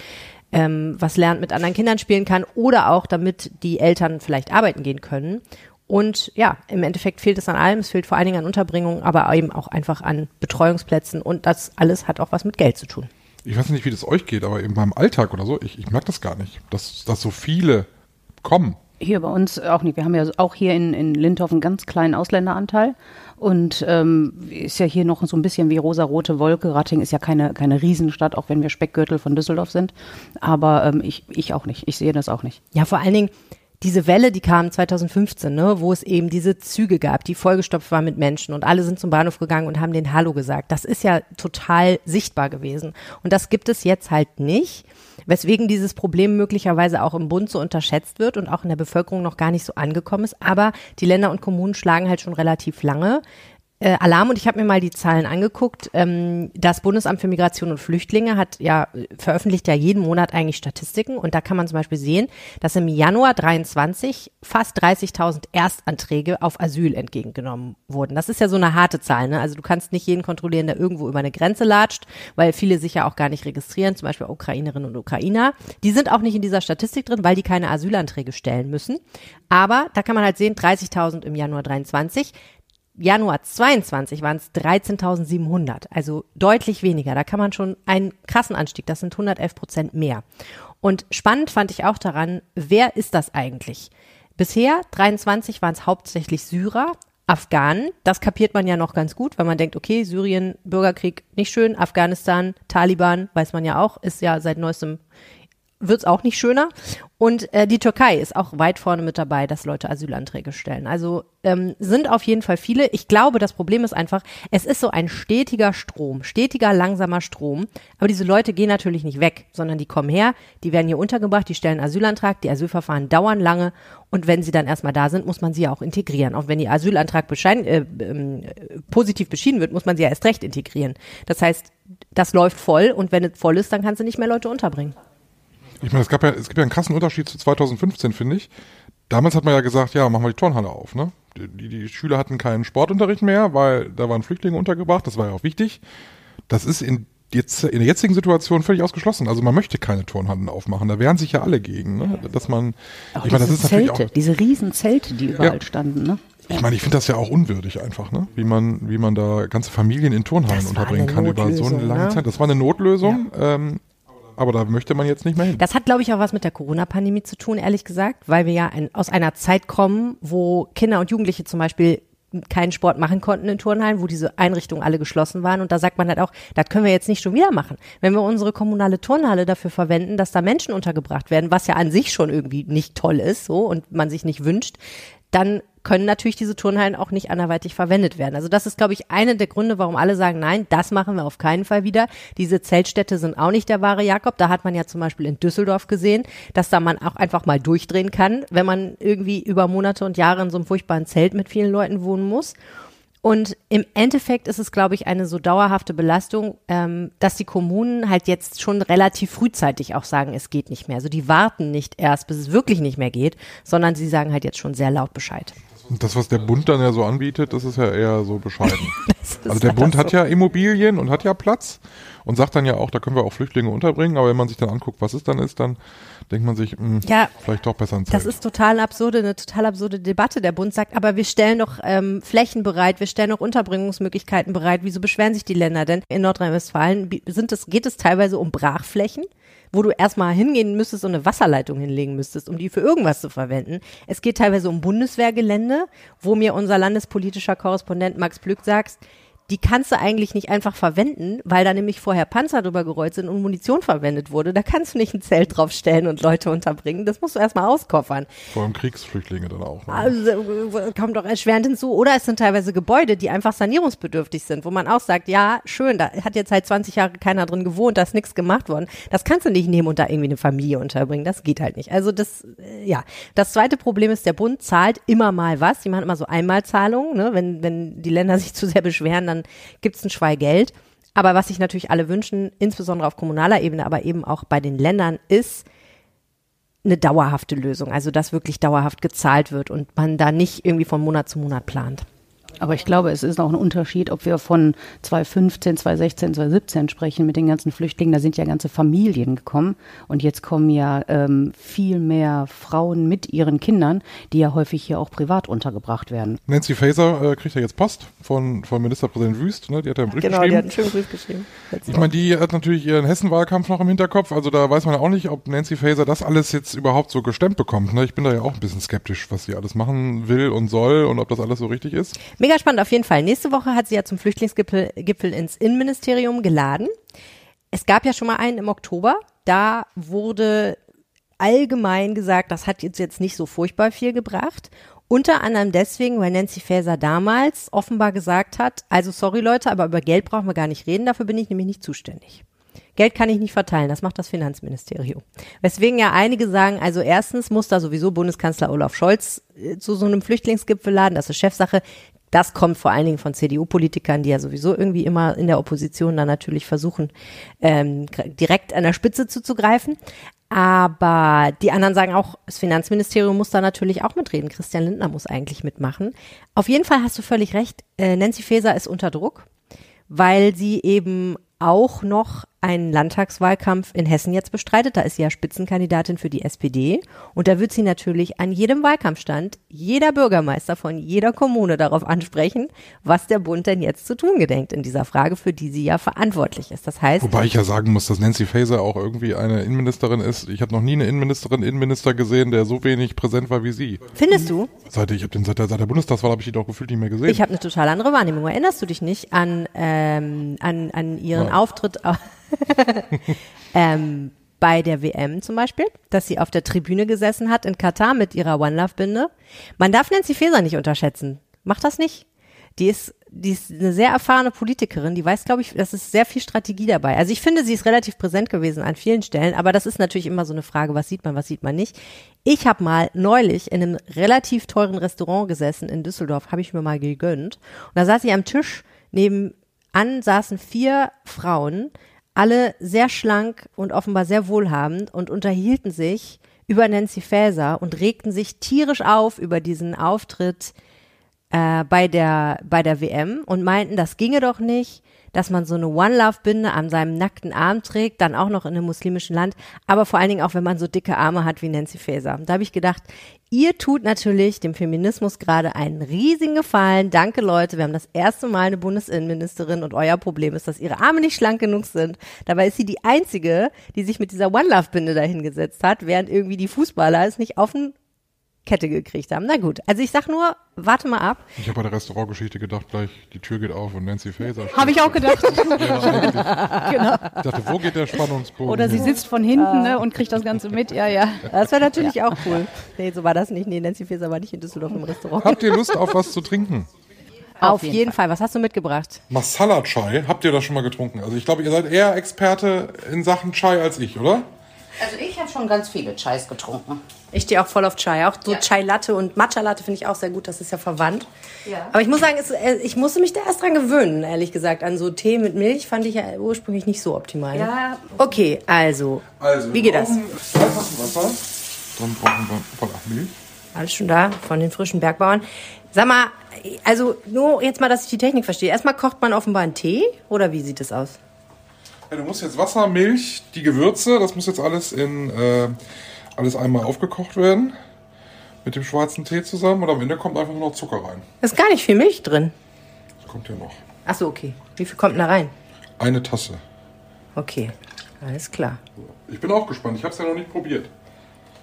[0.51, 4.83] ähm, was lernt, mit anderen Kindern spielen kann oder auch damit die Eltern vielleicht arbeiten
[4.83, 5.41] gehen können.
[5.87, 7.79] Und ja, im Endeffekt fehlt es an allem.
[7.79, 11.21] Es fehlt vor allen Dingen an Unterbringung, aber eben auch einfach an Betreuungsplätzen.
[11.21, 13.07] Und das alles hat auch was mit Geld zu tun.
[13.45, 15.89] Ich weiß nicht, wie das euch geht, aber in meinem Alltag oder so, ich, ich
[15.89, 17.85] merke das gar nicht, dass, dass so viele
[18.43, 18.75] kommen.
[18.99, 19.95] Hier bei uns auch nicht.
[19.95, 22.95] Wir haben ja auch hier in, in Lindhoff einen ganz kleinen Ausländeranteil.
[23.37, 26.73] Und ähm, ist ja hier noch so ein bisschen wie rosa-rote Wolke.
[26.73, 29.93] Ratting ist ja keine, keine Riesenstadt, auch wenn wir Speckgürtel von Düsseldorf sind.
[30.41, 31.87] Aber ähm, ich, ich auch nicht.
[31.87, 32.61] Ich sehe das auch nicht.
[32.73, 33.29] Ja, vor allen Dingen,
[33.83, 38.05] diese Welle, die kam 2015, ne, wo es eben diese Züge gab, die vollgestopft waren
[38.05, 40.71] mit Menschen und alle sind zum Bahnhof gegangen und haben den Hallo gesagt.
[40.71, 42.93] Das ist ja total sichtbar gewesen.
[43.23, 44.85] Und das gibt es jetzt halt nicht,
[45.27, 49.21] weswegen dieses Problem möglicherweise auch im Bund so unterschätzt wird und auch in der Bevölkerung
[49.21, 50.41] noch gar nicht so angekommen ist.
[50.41, 53.21] Aber die Länder und Kommunen schlagen halt schon relativ lange
[53.79, 55.89] äh, Alarm und ich habe mir mal die Zahlen angeguckt.
[55.93, 58.87] Ähm, das Bundesamt für Migration und Flüchtlinge hat ja
[59.17, 62.27] veröffentlicht ja jeden Monat eigentlich Statistiken und da kann man zum Beispiel sehen,
[62.59, 68.15] dass im Januar 23 fast 30.000 Erstanträge auf Asyl entgegengenommen wurden.
[68.15, 69.27] Das ist ja so eine harte Zahl.
[69.27, 69.39] Ne?
[69.39, 72.95] Also du kannst nicht jeden kontrollieren, der irgendwo über eine Grenze latscht, weil viele sich
[72.95, 75.53] ja auch gar nicht registrieren, zum Beispiel Ukrainerinnen und Ukrainer.
[75.83, 78.97] Die sind auch nicht in dieser Statistik drin, weil die keine Asylanträge stellen müssen.
[79.49, 82.33] Aber da kann man halt sehen, 30.000 im Januar 23.
[82.97, 87.13] Januar 22 waren es 13.700, also deutlich weniger.
[87.13, 90.23] Da kann man schon einen krassen Anstieg, das sind 111 Prozent mehr.
[90.81, 93.91] Und spannend fand ich auch daran, wer ist das eigentlich?
[94.35, 96.93] Bisher, 23, waren es hauptsächlich Syrer,
[97.27, 97.89] Afghanen.
[98.03, 101.77] Das kapiert man ja noch ganz gut, weil man denkt, okay, Syrien, Bürgerkrieg, nicht schön.
[101.77, 104.99] Afghanistan, Taliban, weiß man ja auch, ist ja seit neuestem
[105.79, 106.69] wird es auch nicht schöner.
[107.19, 110.85] Und äh, die Türkei ist auch weit vorne mit dabei, dass Leute Asylanträge stellen.
[110.85, 112.87] Also ähm, sind auf jeden Fall viele.
[112.91, 117.67] Ich glaube, das Problem ist einfach, es ist so ein stetiger Strom, stetiger, langsamer Strom.
[117.97, 121.49] Aber diese Leute gehen natürlich nicht weg, sondern die kommen her, die werden hier untergebracht,
[121.49, 123.73] die stellen Asylantrag, die Asylverfahren dauern lange.
[124.11, 126.35] Und wenn sie dann erstmal da sind, muss man sie ja auch integrieren.
[126.35, 130.25] Auch wenn ihr Asylantrag beschein, äh, äh, positiv beschieden wird, muss man sie ja erst
[130.25, 130.93] recht integrieren.
[131.25, 131.71] Das heißt,
[132.11, 134.93] das läuft voll und wenn es voll ist, dann kannst du nicht mehr Leute unterbringen.
[135.81, 138.49] Ich meine, es gab ja, es gibt ja einen krassen Unterschied zu 2015, finde ich.
[139.09, 141.11] Damals hat man ja gesagt, ja, machen wir die Turnhalle auf, ne?
[141.37, 145.33] Die, die Schüler hatten keinen Sportunterricht mehr, weil da waren Flüchtlinge untergebracht, das war ja
[145.33, 145.81] auch wichtig.
[146.47, 149.27] Das ist in jetzt in der jetzigen Situation völlig ausgeschlossen.
[149.27, 150.87] Also man möchte keine Turnhallen aufmachen.
[150.87, 152.19] Da wehren sich ja alle gegen, ne?
[152.31, 152.73] dass man.
[153.13, 155.61] Auch ich meine, das ist Zelte, natürlich auch, diese riesen Zelte, die überall ja.
[155.61, 156.03] standen.
[156.03, 156.19] Ne?
[156.49, 158.27] Ich meine, ich finde das ja auch unwürdig einfach, ne?
[158.35, 162.05] Wie man, wie man da ganze Familien in Turnhallen unterbringen kann über so eine lange
[162.05, 162.09] ne?
[162.09, 162.25] Zeit.
[162.25, 163.31] Das war eine Notlösung.
[163.37, 163.55] Ja.
[163.55, 163.81] Ähm,
[164.37, 165.57] aber da möchte man jetzt nicht mehr hin.
[165.57, 168.53] Das hat, glaube ich, auch was mit der Corona-Pandemie zu tun, ehrlich gesagt, weil wir
[168.53, 172.01] ja ein, aus einer Zeit kommen, wo Kinder und Jugendliche zum Beispiel
[172.49, 175.61] keinen Sport machen konnten in Turnhallen, wo diese Einrichtungen alle geschlossen waren.
[175.61, 177.77] Und da sagt man halt auch, das können wir jetzt nicht schon wieder machen.
[178.01, 181.89] Wenn wir unsere kommunale Turnhalle dafür verwenden, dass da Menschen untergebracht werden, was ja an
[181.89, 184.75] sich schon irgendwie nicht toll ist, so, und man sich nicht wünscht,
[185.31, 188.35] dann können natürlich diese Turnhallen auch nicht anderweitig verwendet werden.
[188.35, 191.23] Also das ist, glaube ich, einer der Gründe, warum alle sagen, nein, das machen wir
[191.23, 192.07] auf keinen Fall wieder.
[192.37, 194.37] Diese Zeltstädte sind auch nicht der wahre Jakob.
[194.37, 196.23] Da hat man ja zum Beispiel in Düsseldorf gesehen,
[196.53, 200.41] dass da man auch einfach mal durchdrehen kann, wenn man irgendwie über Monate und Jahre
[200.41, 202.53] in so einem furchtbaren Zelt mit vielen Leuten wohnen muss.
[203.21, 208.09] Und im Endeffekt ist es, glaube ich, eine so dauerhafte Belastung, ähm, dass die Kommunen
[208.09, 210.97] halt jetzt schon relativ frühzeitig auch sagen, es geht nicht mehr.
[210.97, 214.43] Also die warten nicht erst, bis es wirklich nicht mehr geht, sondern sie sagen halt
[214.43, 215.53] jetzt schon sehr laut Bescheid
[215.89, 218.77] Und das, was der Bund dann ja so anbietet, das ist ja eher so bescheiden.
[219.45, 221.79] also der Bund hat ja Immobilien und hat ja Platz
[222.25, 224.57] und sagt dann ja auch, da können wir auch Flüchtlinge unterbringen, aber wenn man sich
[224.57, 225.77] dann anguckt, was es dann ist, dann
[226.31, 228.13] denkt man sich, mh, Ja, vielleicht doch besser ein Zelt.
[228.13, 230.41] Das ist total absurde, eine total absurde Debatte.
[230.41, 234.81] Der Bund sagt, aber wir stellen doch ähm, Flächen bereit, wir stellen doch Unterbringungsmöglichkeiten bereit.
[234.83, 236.01] Wieso beschweren sich die Länder denn?
[236.09, 239.23] In Nordrhein-Westfalen sind es, geht es teilweise um Brachflächen,
[239.71, 243.29] wo du erstmal hingehen müsstest und eine Wasserleitung hinlegen müsstest, um die für irgendwas zu
[243.29, 243.79] verwenden.
[244.07, 245.85] Es geht teilweise um Bundeswehrgelände,
[246.21, 248.97] wo mir unser landespolitischer Korrespondent Max Plück sagt,
[249.49, 253.29] die kannst du eigentlich nicht einfach verwenden, weil da nämlich vorher Panzer drüber gerollt sind
[253.29, 254.53] und Munition verwendet wurde.
[254.53, 257.05] Da kannst du nicht ein Zelt draufstellen und Leute unterbringen.
[257.05, 258.25] Das musst du erstmal auskoffern.
[258.51, 259.87] Vor allem Kriegsflüchtlinge dann auch.
[259.87, 259.93] Ne?
[259.93, 261.93] Also, äh, kommt doch erschwerend hinzu.
[261.93, 265.97] Oder es sind teilweise Gebäude, die einfach sanierungsbedürftig sind, wo man auch sagt, ja, schön,
[265.97, 268.87] da hat jetzt seit 20 Jahren keiner drin gewohnt, da ist nichts gemacht worden.
[269.11, 271.23] Das kannst du nicht nehmen und da irgendwie eine Familie unterbringen.
[271.23, 271.93] Das geht halt nicht.
[271.93, 273.05] Also das, äh, ja.
[273.33, 275.79] Das zweite Problem ist, der Bund zahlt immer mal was.
[275.79, 277.15] Die machen immer so Einmalzahlungen.
[277.15, 277.29] Ne?
[277.31, 279.36] Wenn, wenn die Länder sich zu sehr beschweren, dann
[279.81, 280.73] gibt's ein Schwei Geld.
[281.13, 284.77] Aber was sich natürlich alle wünschen, insbesondere auf kommunaler Ebene, aber eben auch bei den
[284.77, 285.65] Ländern, ist,
[286.87, 291.01] eine dauerhafte Lösung, also dass wirklich dauerhaft gezahlt wird und man da nicht irgendwie von
[291.01, 292.05] Monat zu Monat plant.
[292.59, 297.25] Aber ich glaube, es ist auch ein Unterschied, ob wir von 2015, 2016, 2017 sprechen
[297.25, 298.13] mit den ganzen Flüchtlingen.
[298.13, 299.75] Da sind ja ganze Familien gekommen.
[300.07, 304.01] Und jetzt kommen ja ähm, viel mehr Frauen mit ihren Kindern,
[304.33, 306.39] die ja häufig hier auch privat untergebracht werden.
[306.47, 309.81] Nancy Faeser äh, kriegt ja jetzt Post von, von Ministerpräsident Wüst, ne?
[309.81, 310.87] die hat ja einen Brief Genau, die hat geschrieben.
[310.87, 311.45] einen schönen Brief geschrieben.
[311.87, 315.01] Ich meine, die hat natürlich ihren Hessen-Wahlkampf noch im Hinterkopf, also da weiß man ja
[315.01, 317.93] auch nicht, ob Nancy Faeser das alles jetzt überhaupt so gestemmt bekommt.
[317.93, 318.03] Ne?
[318.03, 321.05] Ich bin da ja auch ein bisschen skeptisch, was sie alles machen will und soll
[321.05, 322.19] und ob das alles so richtig ist.
[322.39, 323.23] Mega spannend auf jeden Fall.
[323.23, 326.87] Nächste Woche hat sie ja zum Flüchtlingsgipfel Gipfel ins Innenministerium geladen.
[327.71, 329.19] Es gab ja schon mal einen im Oktober.
[329.45, 330.77] Da wurde
[331.37, 334.69] allgemein gesagt, das hat jetzt, jetzt nicht so furchtbar viel gebracht.
[335.07, 340.01] Unter anderem deswegen, weil Nancy Faeser damals offenbar gesagt hat, also sorry Leute, aber über
[340.01, 342.43] Geld brauchen wir gar nicht reden, dafür bin ich nämlich nicht zuständig.
[342.97, 345.21] Geld kann ich nicht verteilen, das macht das Finanzministerium.
[345.61, 350.05] Weswegen ja einige sagen, also erstens muss da sowieso Bundeskanzler Olaf Scholz äh, zu so
[350.05, 351.81] einem Flüchtlingsgipfel laden, das ist Chefsache.
[352.37, 356.15] Das kommt vor allen Dingen von CDU-Politikern, die ja sowieso irgendwie immer in der Opposition
[356.17, 357.09] dann natürlich versuchen,
[357.61, 358.05] ähm,
[358.39, 359.97] direkt an der Spitze zuzugreifen.
[360.47, 364.49] Aber die anderen sagen auch, das Finanzministerium muss da natürlich auch mitreden.
[364.49, 366.13] Christian Lindner muss eigentlich mitmachen.
[366.53, 367.83] Auf jeden Fall hast du völlig recht.
[367.97, 369.47] Äh, Nancy Faeser ist unter Druck,
[370.07, 374.97] weil sie eben auch noch einen Landtagswahlkampf in Hessen jetzt bestreitet.
[374.97, 377.01] Da ist sie ja Spitzenkandidatin für die SPD.
[377.35, 382.67] Und da wird sie natürlich an jedem Wahlkampfstand jeder Bürgermeister von jeder Kommune darauf ansprechen,
[383.03, 385.97] was der Bund denn jetzt zu tun gedenkt in dieser Frage, für die sie ja
[385.97, 386.87] verantwortlich ist.
[386.87, 390.49] Das heißt, Wobei ich ja sagen muss, dass Nancy Faeser auch irgendwie eine Innenministerin ist.
[390.49, 393.99] Ich habe noch nie eine Innenministerin, Innenminister gesehen, der so wenig präsent war wie sie.
[394.13, 396.89] findest du, Seit ich den seit der, seit der Bundestagswahl habe ich die doch gefühlt
[396.89, 397.29] nicht mehr gesehen.
[397.29, 398.47] Ich habe eine total andere Wahrnehmung.
[398.47, 401.53] Erinnerst du dich nicht an, ähm, an, an ihren Ja.
[401.53, 402.15] Auftritt au-
[403.73, 408.13] ähm, bei der WM zum Beispiel, dass sie auf der Tribüne gesessen hat in Katar
[408.13, 409.29] mit ihrer One Love Binde?
[409.77, 411.39] Man darf Nancy Faeser nicht unterschätzen.
[411.63, 412.25] Macht das nicht?
[412.79, 416.25] Die ist, die ist eine sehr erfahrene Politikerin, die weiß, glaube ich, das ist sehr
[416.25, 417.17] viel Strategie dabei.
[417.17, 420.27] Also ich finde, sie ist relativ präsent gewesen an vielen Stellen, aber das ist natürlich
[420.27, 421.99] immer so eine Frage, was sieht man, was sieht man nicht.
[422.43, 426.83] Ich habe mal neulich in einem relativ teuren Restaurant gesessen in Düsseldorf, habe ich mir
[426.83, 427.55] mal gegönnt.
[427.55, 431.89] Und da saß ich am Tisch, nebenan saßen vier Frauen,
[432.37, 438.31] alle sehr schlank und offenbar sehr wohlhabend und unterhielten sich über Nancy Faeser und regten
[438.31, 440.75] sich tierisch auf über diesen Auftritt
[441.49, 445.01] äh, bei der bei der WM und meinten, das ginge doch nicht,
[445.33, 448.65] dass man so eine One Love Binde an seinem nackten Arm trägt, dann auch noch
[448.65, 451.61] in einem muslimischen Land, aber vor allen Dingen auch, wenn man so dicke Arme hat
[451.61, 452.39] wie Nancy Faeser.
[452.45, 453.03] Da habe ich gedacht,
[453.49, 457.09] ihr tut natürlich dem Feminismus gerade einen riesigen Gefallen.
[457.09, 460.99] Danke Leute, wir haben das erste Mal eine Bundesinnenministerin und euer Problem ist, dass ihre
[460.99, 462.17] Arme nicht schlank genug sind.
[462.45, 466.29] Dabei ist sie die einzige, die sich mit dieser One Love Binde dahingesetzt hat, während
[466.29, 467.93] irgendwie die Fußballer es nicht auf den
[468.67, 469.45] Kette gekriegt haben.
[469.47, 471.37] Na gut, also ich sag nur, warte mal ab.
[471.57, 474.67] Ich habe bei der Restaurantgeschichte gedacht, gleich die Tür geht auf und Nancy Faeser.
[474.73, 475.37] Habe ich auch gedacht.
[477.37, 478.71] Ich dachte, wo geht der Spannungsbogen?
[478.71, 479.05] Oder sie hin?
[479.05, 480.91] sitzt von hinten ne, und kriegt das Ganze mit.
[480.91, 481.29] Ja, ja.
[481.51, 482.67] Das wäre natürlich auch cool.
[482.97, 483.67] Nee, so war das nicht.
[483.67, 485.45] Nee, Nancy Faeser war nicht in Düsseldorf im Restaurant.
[485.45, 486.87] Habt ihr Lust auf was zu trinken?
[487.59, 488.29] Auf, jeden, Fall.
[488.29, 489.21] Was hast du mitgebracht?
[489.29, 491.21] Masala Chai, habt ihr das schon mal getrunken?
[491.21, 494.43] Also ich glaube, ihr seid eher Experte in Sachen Chai als ich, oder?
[494.99, 497.01] Also ich habe schon ganz viele Chais getrunken.
[497.31, 498.27] Ich stehe auch voll auf Chai.
[498.27, 500.47] Auch so Chai Latte und Matcha Latte finde ich auch sehr gut.
[500.47, 501.27] Das ist ja verwandt.
[501.91, 504.83] Aber ich muss sagen, es, äh, ich musste mich da erst dran gewöhnen, ehrlich gesagt.
[504.83, 507.57] An so Tee mit Milch fand ich ja ursprünglich nicht so optimal.
[507.57, 507.97] Ja.
[508.17, 509.21] Okay, also.
[509.39, 510.09] Also, Wie geht das?
[510.09, 511.29] Einfach Wasser.
[511.99, 513.29] Dann brauchen wir Milch.
[513.73, 515.41] Alles schon da von den frischen Bergbauern.
[515.91, 516.27] Sag mal,
[516.83, 518.69] also nur jetzt mal, dass ich die Technik verstehe.
[518.69, 521.19] Erstmal kocht man offenbar einen Tee oder wie sieht es aus?
[522.09, 525.67] Ja, du musst jetzt Wasser, Milch, die Gewürze, das muss jetzt alles in äh,
[526.37, 527.73] alles einmal aufgekocht werden.
[528.63, 531.21] Mit dem schwarzen Tee zusammen und am Ende kommt einfach nur noch Zucker rein.
[531.41, 532.51] Da ist gar nicht viel Milch drin.
[533.21, 533.71] Das kommt ja noch.
[534.05, 534.53] Ach so, okay.
[534.75, 535.49] Wie viel kommt denn da rein?
[535.99, 536.53] Eine Tasse.
[537.35, 537.71] Okay,
[538.25, 538.77] alles klar.
[539.27, 540.87] Ich bin auch gespannt, ich habe es ja noch nicht probiert.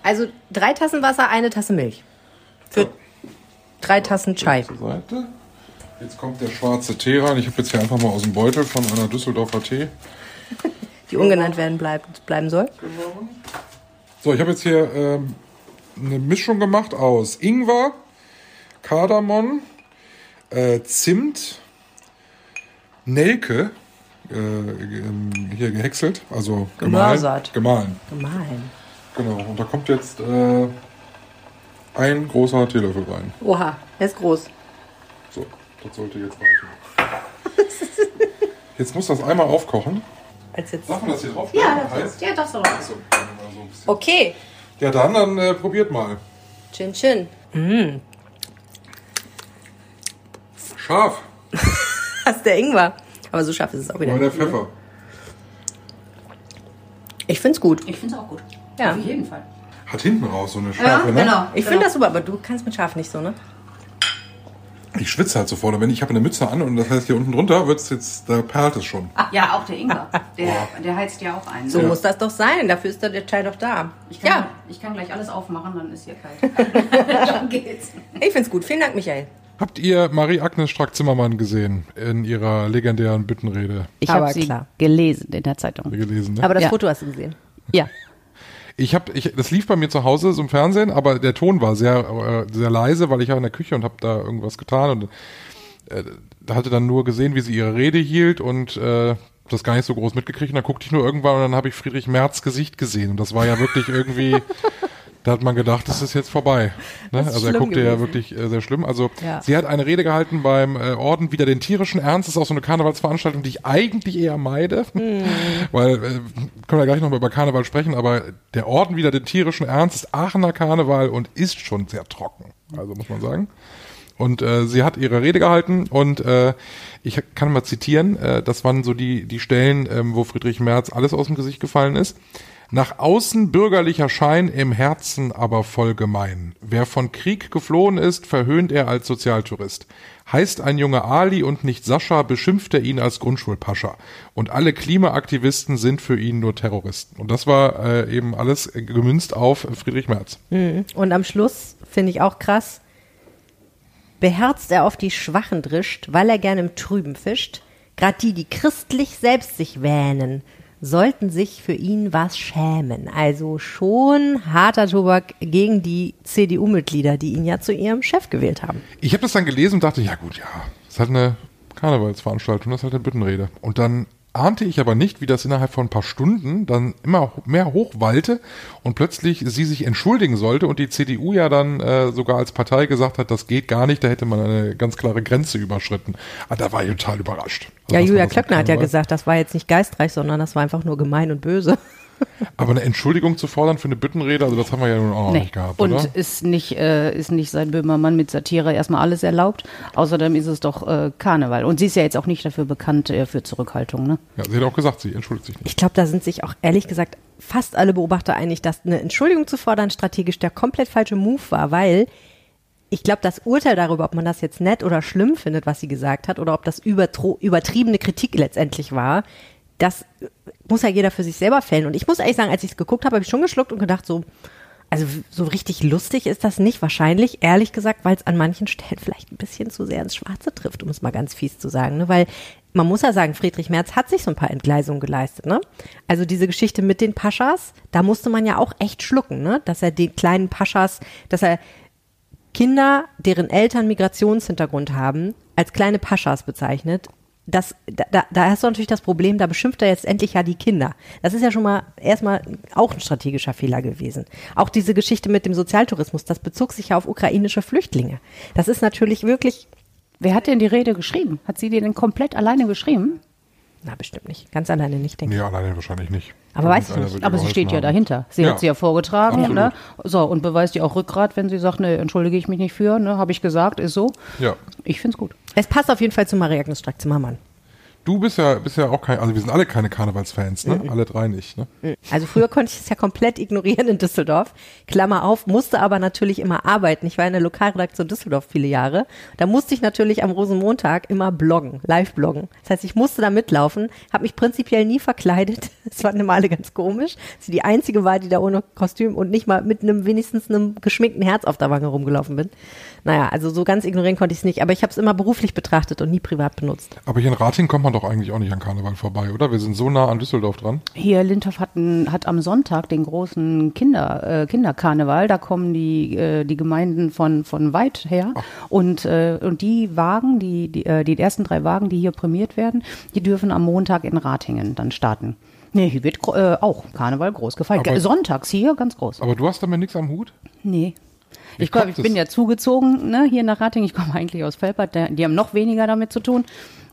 [0.03, 2.03] Also drei Tassen Wasser, eine Tasse Milch.
[2.71, 2.89] Für
[3.81, 4.63] drei Tassen Chai.
[4.63, 5.27] Zur Seite.
[6.01, 7.39] Jetzt kommt der schwarze Tee rein.
[7.39, 9.89] Ich habe jetzt hier einfach mal aus dem Beutel von einer Düsseldorfer Tee.
[11.11, 12.69] Die ungenannt werden bleibt, bleiben soll.
[14.23, 15.35] So, ich habe jetzt hier ähm,
[15.97, 17.93] eine Mischung gemacht aus Ingwer,
[18.83, 19.61] Kardamom,
[20.51, 21.61] äh, Zimt,
[23.05, 23.71] Nelke,
[24.31, 27.21] äh, ähm, hier gehäckselt, also gemahlen.
[27.53, 28.71] Gemahlen, Gemahlen.
[29.15, 29.37] genau.
[29.51, 30.67] Und da kommt jetzt äh,
[31.95, 33.33] ein großer Teelöffel rein.
[33.43, 34.47] Oha, der ist groß.
[35.31, 35.47] So,
[35.83, 36.69] das sollte jetzt reichen.
[38.79, 40.03] Jetzt muss das einmal aufkochen.
[40.57, 40.89] Als jetzt.
[40.89, 41.51] Darf man das hier drauf?
[41.53, 42.21] Ja, heißt?
[42.21, 42.65] ja, das doch.
[42.65, 42.95] So, mal so.
[43.87, 44.35] Okay.
[44.81, 46.17] Ja, dann, dann äh, probiert mal.
[46.73, 47.29] Chin Chin.
[50.77, 51.21] Scharf,
[52.25, 52.95] Das ist der Ingwer.
[53.31, 54.13] Aber so scharf ist es auch wieder.
[54.13, 54.47] aber der nicht, ne?
[54.47, 54.67] Pfeffer.
[57.27, 57.83] Ich find's gut.
[57.89, 58.43] Ich finde es auch gut.
[58.79, 58.93] Ja.
[58.93, 59.43] Auf jeden Fall.
[59.87, 61.25] Hat hinten raus so eine Ja, Schärfe, ne?
[61.25, 61.47] genau.
[61.55, 63.35] Ich finde das super, aber du kannst mit scharf nicht so, ne?
[65.05, 65.79] Ich schwitze halt sofort.
[65.81, 68.41] Wenn ich habe eine Mütze an und das heißt hier unten drunter wird's jetzt, da
[68.41, 69.11] perlt es schon.
[69.15, 70.09] Ach, ja, auch der Ingwer.
[70.39, 71.69] Der, der heizt ja auch ein.
[71.69, 71.89] So Ja.
[71.89, 72.67] muss das doch sein.
[72.67, 73.91] Dafür ist der Chai doch da.
[74.09, 76.53] Ich kann, Ja, ich kann gleich alles aufmachen, dann ist hier kalt.
[77.29, 77.93] dann geht's.
[78.19, 78.65] ich find's gut.
[78.65, 79.27] Vielen Dank, Michael.
[79.61, 84.67] Habt ihr Marie-Agnes Strack-Zimmermann gesehen in ihrer legendären Büttenrede Ich Aber habe sie klar.
[84.79, 85.91] gelesen in der Zeitung.
[85.93, 86.35] gelesen?
[86.35, 86.43] Ne?
[86.43, 86.69] Aber das Ja.
[86.71, 87.35] Foto hast du gesehen.
[87.75, 87.89] Ja.
[88.77, 91.61] Ich habe, ich, das lief bei mir zu Hause so im Fernsehen, aber der Ton
[91.61, 94.59] war sehr, äh, sehr leise, weil ich war in der Küche und habe da irgendwas
[94.59, 95.09] getan und
[95.91, 96.03] äh,
[96.53, 99.15] hatte dann nur gesehen, wie sie ihre Rede hielt und äh,
[99.49, 100.51] das gar nicht so groß mitgekriegt.
[100.51, 103.21] Und dann guckte ich nur irgendwann und dann habe ich Friedrich Merz Gesicht gesehen und
[103.21, 104.37] das war ja wirklich irgendwie,
[105.25, 106.73] da hat man gedacht, das ist jetzt vorbei.
[107.11, 107.21] Ne?
[107.23, 108.01] Ist Also er guckte ja gewesen.
[108.01, 108.85] wirklich äh, sehr schlimm.
[108.85, 109.41] Also Ja.
[109.43, 112.29] sie hat eine Rede gehalten beim äh, Orden wieder den tierischen Ernst.
[112.29, 114.85] Das ist auch so eine Karnevalsveranstaltung, die ich eigentlich eher meide,
[115.73, 115.99] weil äh,
[116.69, 117.95] können wir gleich noch mal über Karneval sprechen.
[117.95, 118.23] Aber
[118.55, 122.53] der Orden wieder den tierischen Ernst ist Aachener Karneval und ist schon sehr trocken.
[122.77, 123.49] Also muss man sagen.
[124.17, 126.55] Und äh, sie hat ihre Rede gehalten und äh,
[127.03, 130.91] ich kann mal zitieren, äh, das waren so die, die Stellen, ähm, wo Friedrich Merz
[130.93, 132.17] alles aus dem Gesicht gefallen ist.
[132.71, 136.55] Nach außen bürgerlicher Schein, im Herzen aber voll gemein.
[136.61, 139.87] Wer von Krieg geflohen ist, verhöhnt er als Sozialtourist.
[140.33, 143.97] Heißt ein Junge Ali und nicht Sascha, beschimpft er ihn als Grundschulpascha.
[144.33, 147.21] Und alle Klimaaktivisten sind für ihn nur Terroristen.
[147.21, 150.39] Und das war äh, eben alles gemünzt auf Friedrich Merz.
[150.95, 152.81] Und am Schluss finde ich auch krass.
[154.19, 157.63] Beherzt er auf die Schwachen drischt, weil er gern im Trüben fischt.
[157.97, 160.43] Grad die, die christlich selbst sich wähnen,
[160.85, 163.09] sollten sich für ihn was schämen.
[163.09, 168.83] Also schon harter Tobak gegen die CDU-Mitglieder, die ihn ja zu ihrem Chef gewählt haben.
[169.01, 170.45] Ich habe das dann gelesen und dachte, ja gut, ja,
[170.85, 171.37] das ist halt eine
[171.75, 173.49] Karnevalsveranstaltung, das ist halt eine Büttenrede.
[173.63, 177.33] Und dann ahnte ich aber nicht, wie das innerhalb von ein paar Stunden dann immer
[177.47, 178.41] mehr hochwallte
[178.83, 182.87] und plötzlich sie sich entschuldigen sollte und die CDU ja dann äh, sogar als Partei
[182.87, 186.15] gesagt hat, das geht gar nicht, da hätte man eine ganz klare Grenze überschritten.
[186.49, 187.69] Ah, da war ich total überrascht.
[187.85, 190.63] Also, Ja, Julia Klöckner hat ja gesagt, das war jetzt nicht geistreich, sondern das war
[190.63, 191.79] einfach nur gemein und böse.
[192.57, 195.25] Aber eine Entschuldigung zu fordern für eine Büttenrede, also das haben wir ja nun auch
[195.27, 195.41] noch Nee.
[195.41, 196.07] nicht gehabt, Und oder?
[196.15, 199.65] ist nicht, äh, ist nicht seit Böhmermann mit Satire erstmal alles erlaubt.
[199.95, 201.65] Außerdem ist es doch äh, Karneval.
[201.65, 204.07] Und sie ist ja jetzt auch nicht dafür bekannt äh, für Zurückhaltung.
[204.07, 204.19] Ne?
[204.37, 205.67] Ja, sie hat auch gesagt, sie entschuldigt sich nicht.
[205.69, 209.47] Ich glaube, da sind sich auch ehrlich gesagt fast alle Beobachter einig, dass eine Entschuldigung
[209.47, 212.07] zu fordern strategisch der komplett falsche Move war, weil
[212.91, 215.89] ich glaube, das Urteil darüber, ob man das jetzt nett oder schlimm findet, was sie
[215.89, 219.25] gesagt hat, oder ob das übertro- übertriebene Kritik letztendlich war,
[219.79, 220.05] das
[220.69, 221.87] muss ja jeder für sich selber fällen.
[221.87, 223.79] Und ich muss ehrlich sagen, als ich es geguckt habe, habe ich schon geschluckt und
[223.79, 224.25] gedacht, so,
[224.91, 226.81] also so richtig lustig ist das nicht.
[226.81, 230.55] Wahrscheinlich, ehrlich gesagt, weil es an manchen Stellen vielleicht ein bisschen zu sehr ins Schwarze
[230.55, 231.97] trifft, um es mal ganz fies zu sagen.
[231.97, 232.09] Ne?
[232.09, 232.27] Weil
[232.73, 235.47] man muss ja sagen, Friedrich Merz hat sich so ein paar Entgleisungen geleistet.
[235.47, 235.61] Ne?
[236.09, 239.63] Also diese Geschichte mit den Paschas, da musste man ja auch echt schlucken, ne?
[239.65, 241.59] dass er den kleinen Paschas, dass er
[242.53, 247.09] Kinder, deren Eltern Migrationshintergrund haben, als kleine Paschas bezeichnet.
[247.47, 250.55] Das, da, da- hast du natürlich das Problem, da beschimpft er jetzt endlich ja die
[250.55, 250.95] Kinder.
[251.23, 252.41] Das ist ja schon mal erstmal
[252.75, 254.25] auch ein strategischer Fehler gewesen.
[254.55, 258.19] Auch diese Geschichte mit dem Sozialtourismus, das bezog sich ja auf ukrainische Flüchtlinge.
[258.55, 259.69] Das ist natürlich wirklich,
[260.21, 261.41] Wer hat denn die Rede geschrieben?
[261.45, 263.21] Hat sie die denn komplett alleine geschrieben?
[263.87, 264.51] Na, bestimmt nicht.
[264.51, 266.33] Ganz alleine nicht, denke Nee, alleine wahrscheinlich nicht.
[266.55, 267.23] Aber weiß ich nicht.
[267.23, 267.83] Aber sie steht ja haben.
[267.83, 268.25] dahinter.
[268.31, 268.51] Sie Ja.
[268.51, 269.55] hat sie ja vorgetragen, Absolut.
[269.55, 269.73] ne?
[270.05, 272.99] So, und beweist ihr auch Rückgrat, wenn sie sagt, ne, entschuldige ich mich nicht für,
[272.99, 273.19] ne?
[273.19, 274.11] Habe ich gesagt, ist so.
[274.39, 274.55] Ja.
[274.85, 275.35] Ich find's gut.
[275.51, 275.53] ich.
[275.57, 277.37] Es passt auf jeden Fall zu Maria-Agnes Strack-Zimmermann.
[278.05, 280.83] Du bist ja, bist ja auch kein, also wir sind alle keine Karnevalsfans, ne?
[280.89, 281.67] Alle drei nicht, ne?
[282.11, 284.53] Also früher konnte ich es ja komplett ignorieren in Düsseldorf.
[284.87, 287.07] Klammer auf, musste aber natürlich immer arbeiten.
[287.07, 289.07] Ich war in der Lokalredaktion Düsseldorf viele Jahre.
[289.39, 292.49] Da musste ich natürlich am Rosenmontag immer bloggen, live bloggen.
[292.63, 295.71] Das heißt, ich musste da mitlaufen, habe mich prinzipiell nie verkleidet.
[295.85, 297.15] Das fanden immer alle ganz komisch.
[297.41, 300.75] Ich die einzige war, die da ohne Kostüm und nicht mal mit einem wenigstens einem
[300.81, 302.51] geschminkten Herz auf der Wange rumgelaufen bin.
[303.05, 304.63] Naja, also so ganz ignorieren konnte ich es nicht.
[304.63, 306.97] Aber ich habe es immer beruflich betrachtet und nie privat benutzt.
[307.05, 309.53] Aber hier in Rating kommt man doch eigentlich auch nicht an Karneval vorbei, oder?
[309.53, 310.81] Wir sind so nah an Düsseldorf dran.
[310.95, 315.29] Hier, Lindhoff hat, ein, hat am Sonntag den großen Kinder, äh, Kinderkarneval.
[315.29, 318.33] Da kommen die, äh, die Gemeinden von, von weit her.
[318.71, 322.57] Und, äh, und die Wagen, die, die, äh, die ersten drei Wagen, die hier prämiert
[322.57, 322.83] werden,
[323.15, 325.37] die dürfen am Montag in Ratingen dann starten.
[325.77, 327.87] Nee, hier wird äh, auch Karneval groß gefeiert.
[327.87, 329.21] Aber- Sonntags hier ganz groß.
[329.21, 330.33] Aber du hast damit nichts am Hut?
[330.63, 330.95] Nee.
[331.59, 332.19] Wie Ich glaube, kommt ich bin es?
[332.19, 333.87] ja zugezogen, ne, hier nach Ratingen.
[333.87, 334.95] Ich komme eigentlich aus Felbert.
[334.95, 336.45] Die haben noch weniger damit zu tun.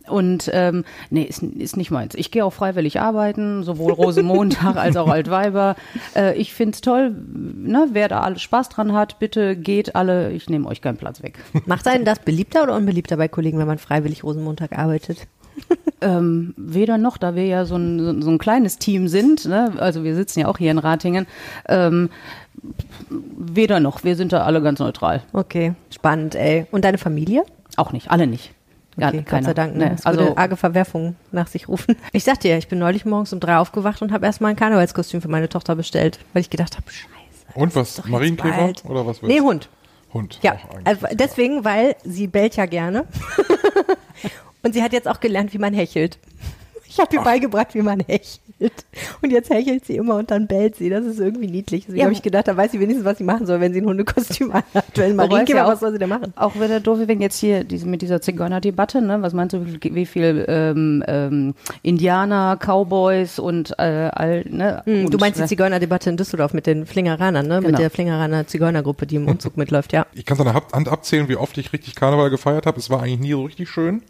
[0.08, 2.16] Und ähm, nee, ist, ist nicht meins.
[2.16, 5.76] Ich gehe auch freiwillig arbeiten, sowohl Rosenmontag als auch Altweiber.
[6.16, 10.50] Äh, ich find's toll, ne, wer da alles Spaß dran hat, bitte geht alle, ich
[10.50, 11.40] nehme euch keinen Platz weg.
[11.66, 15.28] Macht einen das beliebter oder unbeliebter bei Kollegen, wenn man freiwillig Rosenmontag arbeitet?
[16.04, 19.74] Ähm, weder noch, da wir ja so ein, so- so ein kleines Team sind, ne?
[19.78, 21.28] also wir sitzen ja auch hier in Ratingen,
[21.70, 22.10] ähm,
[23.10, 25.22] weder noch, wir sind da alle ganz neutral.
[25.34, 26.66] Okay, spannend, ey.
[26.72, 27.44] Und deine Familie?
[27.78, 28.52] Auch nicht, alle nicht.
[28.98, 29.46] Ja, Okay, Gott keiner.
[29.46, 29.76] sei Dank.
[29.76, 29.86] Ne?
[29.90, 31.96] Nee, Es würde also arge Verwerfungen nach sich rufen.
[32.14, 35.22] Ich sag dir, ich bin neulich morgens um drei aufgewacht und habe erstmal ein Karnevalskostüm
[35.22, 37.12] für meine Tochter bestellt, weil ich gedacht habe, scheiße.
[37.60, 38.04] Und was?
[38.06, 38.74] Marienkäfer?
[38.90, 39.46] Oder was Nee, willst du?
[39.46, 39.70] Hund.
[40.14, 40.40] Hund.
[40.42, 43.06] Ja, also deswegen, weil sie bellt ja gerne.
[44.64, 46.18] und sie hat jetzt auch gelernt, wie man hechelt.
[46.94, 48.42] Ich habe ihr beigebracht, wie man hechelt.
[49.22, 50.90] Und jetzt hechelt sie immer und dann bellt sie.
[50.90, 51.84] Das ist irgendwie niedlich.
[51.86, 53.80] Deswegen Ja, habe ich gedacht, da weiß sie wenigstens, was sie machen soll, wenn sie
[53.80, 54.98] ein Hundekostüm anhat.
[54.98, 56.34] Es Marienkäfer, ja auch- was soll sie denn machen?
[56.36, 59.22] Auch wieder doof, wenn jetzt hier diese, mit dieser Zigeuner-Debatte, ne?
[59.22, 64.82] was meinst du, wie viel, wie viel ähm, ähm, Indianer, Cowboys und äh, all, ne?
[64.86, 67.56] Hm, und, Du meinst die äh, Zigeunerdebatte in Düsseldorf mit den Flingeranern, ne?
[67.62, 67.78] Mit Genau.
[67.80, 70.06] der Flingeraner Zigeunergruppe, die im Umzug mitläuft, ja.
[70.14, 72.78] Ich kann es an der Hand abzählen, wie oft ich richtig Karneval gefeiert habe.
[72.80, 74.02] Es war eigentlich nie so richtig schön.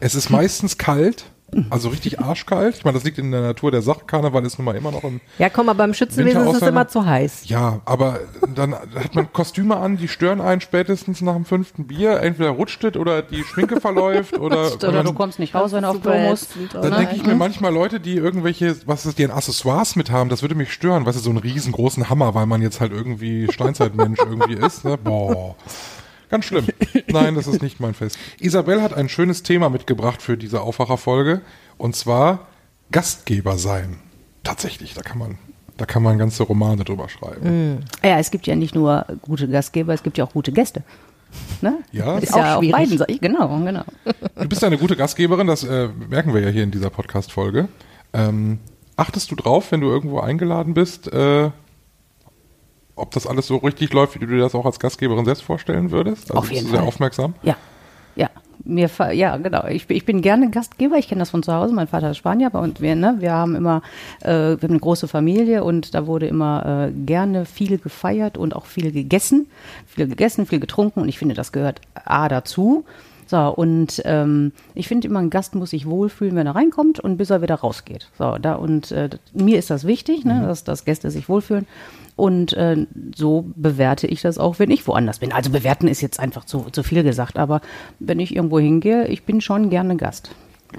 [0.00, 1.24] Es ist meistens kalt,
[1.70, 2.76] also richtig arschkalt.
[2.76, 4.00] Ich meine, das liegt in der Natur der Sache.
[4.06, 6.88] Karneval ist nun mal immer noch im Ja, komm, aber im Schützenwesen ist es immer
[6.88, 7.48] zu heiß.
[7.48, 8.20] Ja, aber
[8.54, 12.20] dann hat man Kostüme an, die stören einen spätestens nach dem fünften Bier.
[12.20, 15.88] Entweder rutscht es oder die Schminke verläuft oder, oder du kommst nicht raus, wenn du
[15.88, 16.50] auf Klo musst.
[16.72, 16.96] Dann oder?
[16.98, 20.42] denke ich mir manchmal Leute, die irgendwelche, was ist, die an Accessoires mit haben, das
[20.42, 21.06] würde mich stören.
[21.06, 24.84] Weißt du, so einen riesengroßen Hammer, weil man jetzt halt irgendwie Steinzeitmensch irgendwie ist.
[24.84, 24.98] Ne?
[24.98, 25.54] Boah.
[26.30, 26.66] Ganz schlimm.
[27.08, 28.18] Nein, das ist nicht mein Fest.
[28.40, 31.42] Isabel hat ein schönes Thema mitgebracht für diese Aufwacherfolge.
[31.76, 32.46] Und zwar
[32.90, 33.98] Gastgeber sein.
[34.42, 35.38] Tatsächlich, da kann man,
[35.76, 37.84] da kann man ganze Romane drüber schreiben.
[38.02, 40.82] Ja, es gibt ja nicht nur gute Gastgeber, es gibt ja auch gute Gäste.
[41.60, 41.78] Ne?
[41.92, 42.76] Ja, ist auch ja auf schwierig.
[42.76, 43.18] beiden Seiten.
[43.20, 43.84] Genau, genau.
[44.36, 47.68] Du bist eine gute Gastgeberin, das äh, merken wir ja hier in dieser Podcast-Folge.
[48.12, 48.58] Ähm,
[48.96, 51.50] achtest du drauf, wenn du irgendwo eingeladen bist, äh,
[52.96, 55.90] ob das alles so richtig läuft, wie du dir das auch als Gastgeberin selbst vorstellen
[55.90, 56.30] würdest?
[56.30, 56.88] Also Auf jeden bist du sehr Fall.
[56.88, 57.34] aufmerksam.
[57.42, 57.56] Ja,
[58.16, 58.28] ja.
[58.66, 59.66] Mir, ja, genau.
[59.66, 60.96] Ich, bin- ich bin gerne Gastgeber.
[60.96, 61.74] Ich kenne das von zu Hause.
[61.74, 62.80] Mein Vater ist Spanier uns.
[62.80, 63.82] Wir, ne, wir haben immer,
[64.22, 68.56] äh, wir haben eine große Familie und da wurde immer äh, gerne viel gefeiert und
[68.56, 69.48] auch viel gegessen.
[69.86, 72.84] Viel gegessen, viel getrunken und ich finde, das gehört A dazu.
[73.34, 77.16] So, und ähm, ich finde immer, ein Gast muss sich wohlfühlen, wenn er reinkommt und
[77.16, 78.08] bis er wieder rausgeht.
[78.16, 81.66] So, da und äh, mir ist das wichtig, ne, dass, dass Gäste sich wohlfühlen.
[82.14, 85.32] Und äh, so bewerte ich das auch, wenn ich woanders bin.
[85.32, 87.60] Also bewerten ist jetzt einfach zu, zu viel gesagt, aber
[87.98, 90.30] wenn ich irgendwo hingehe, ich bin schon gerne Gast,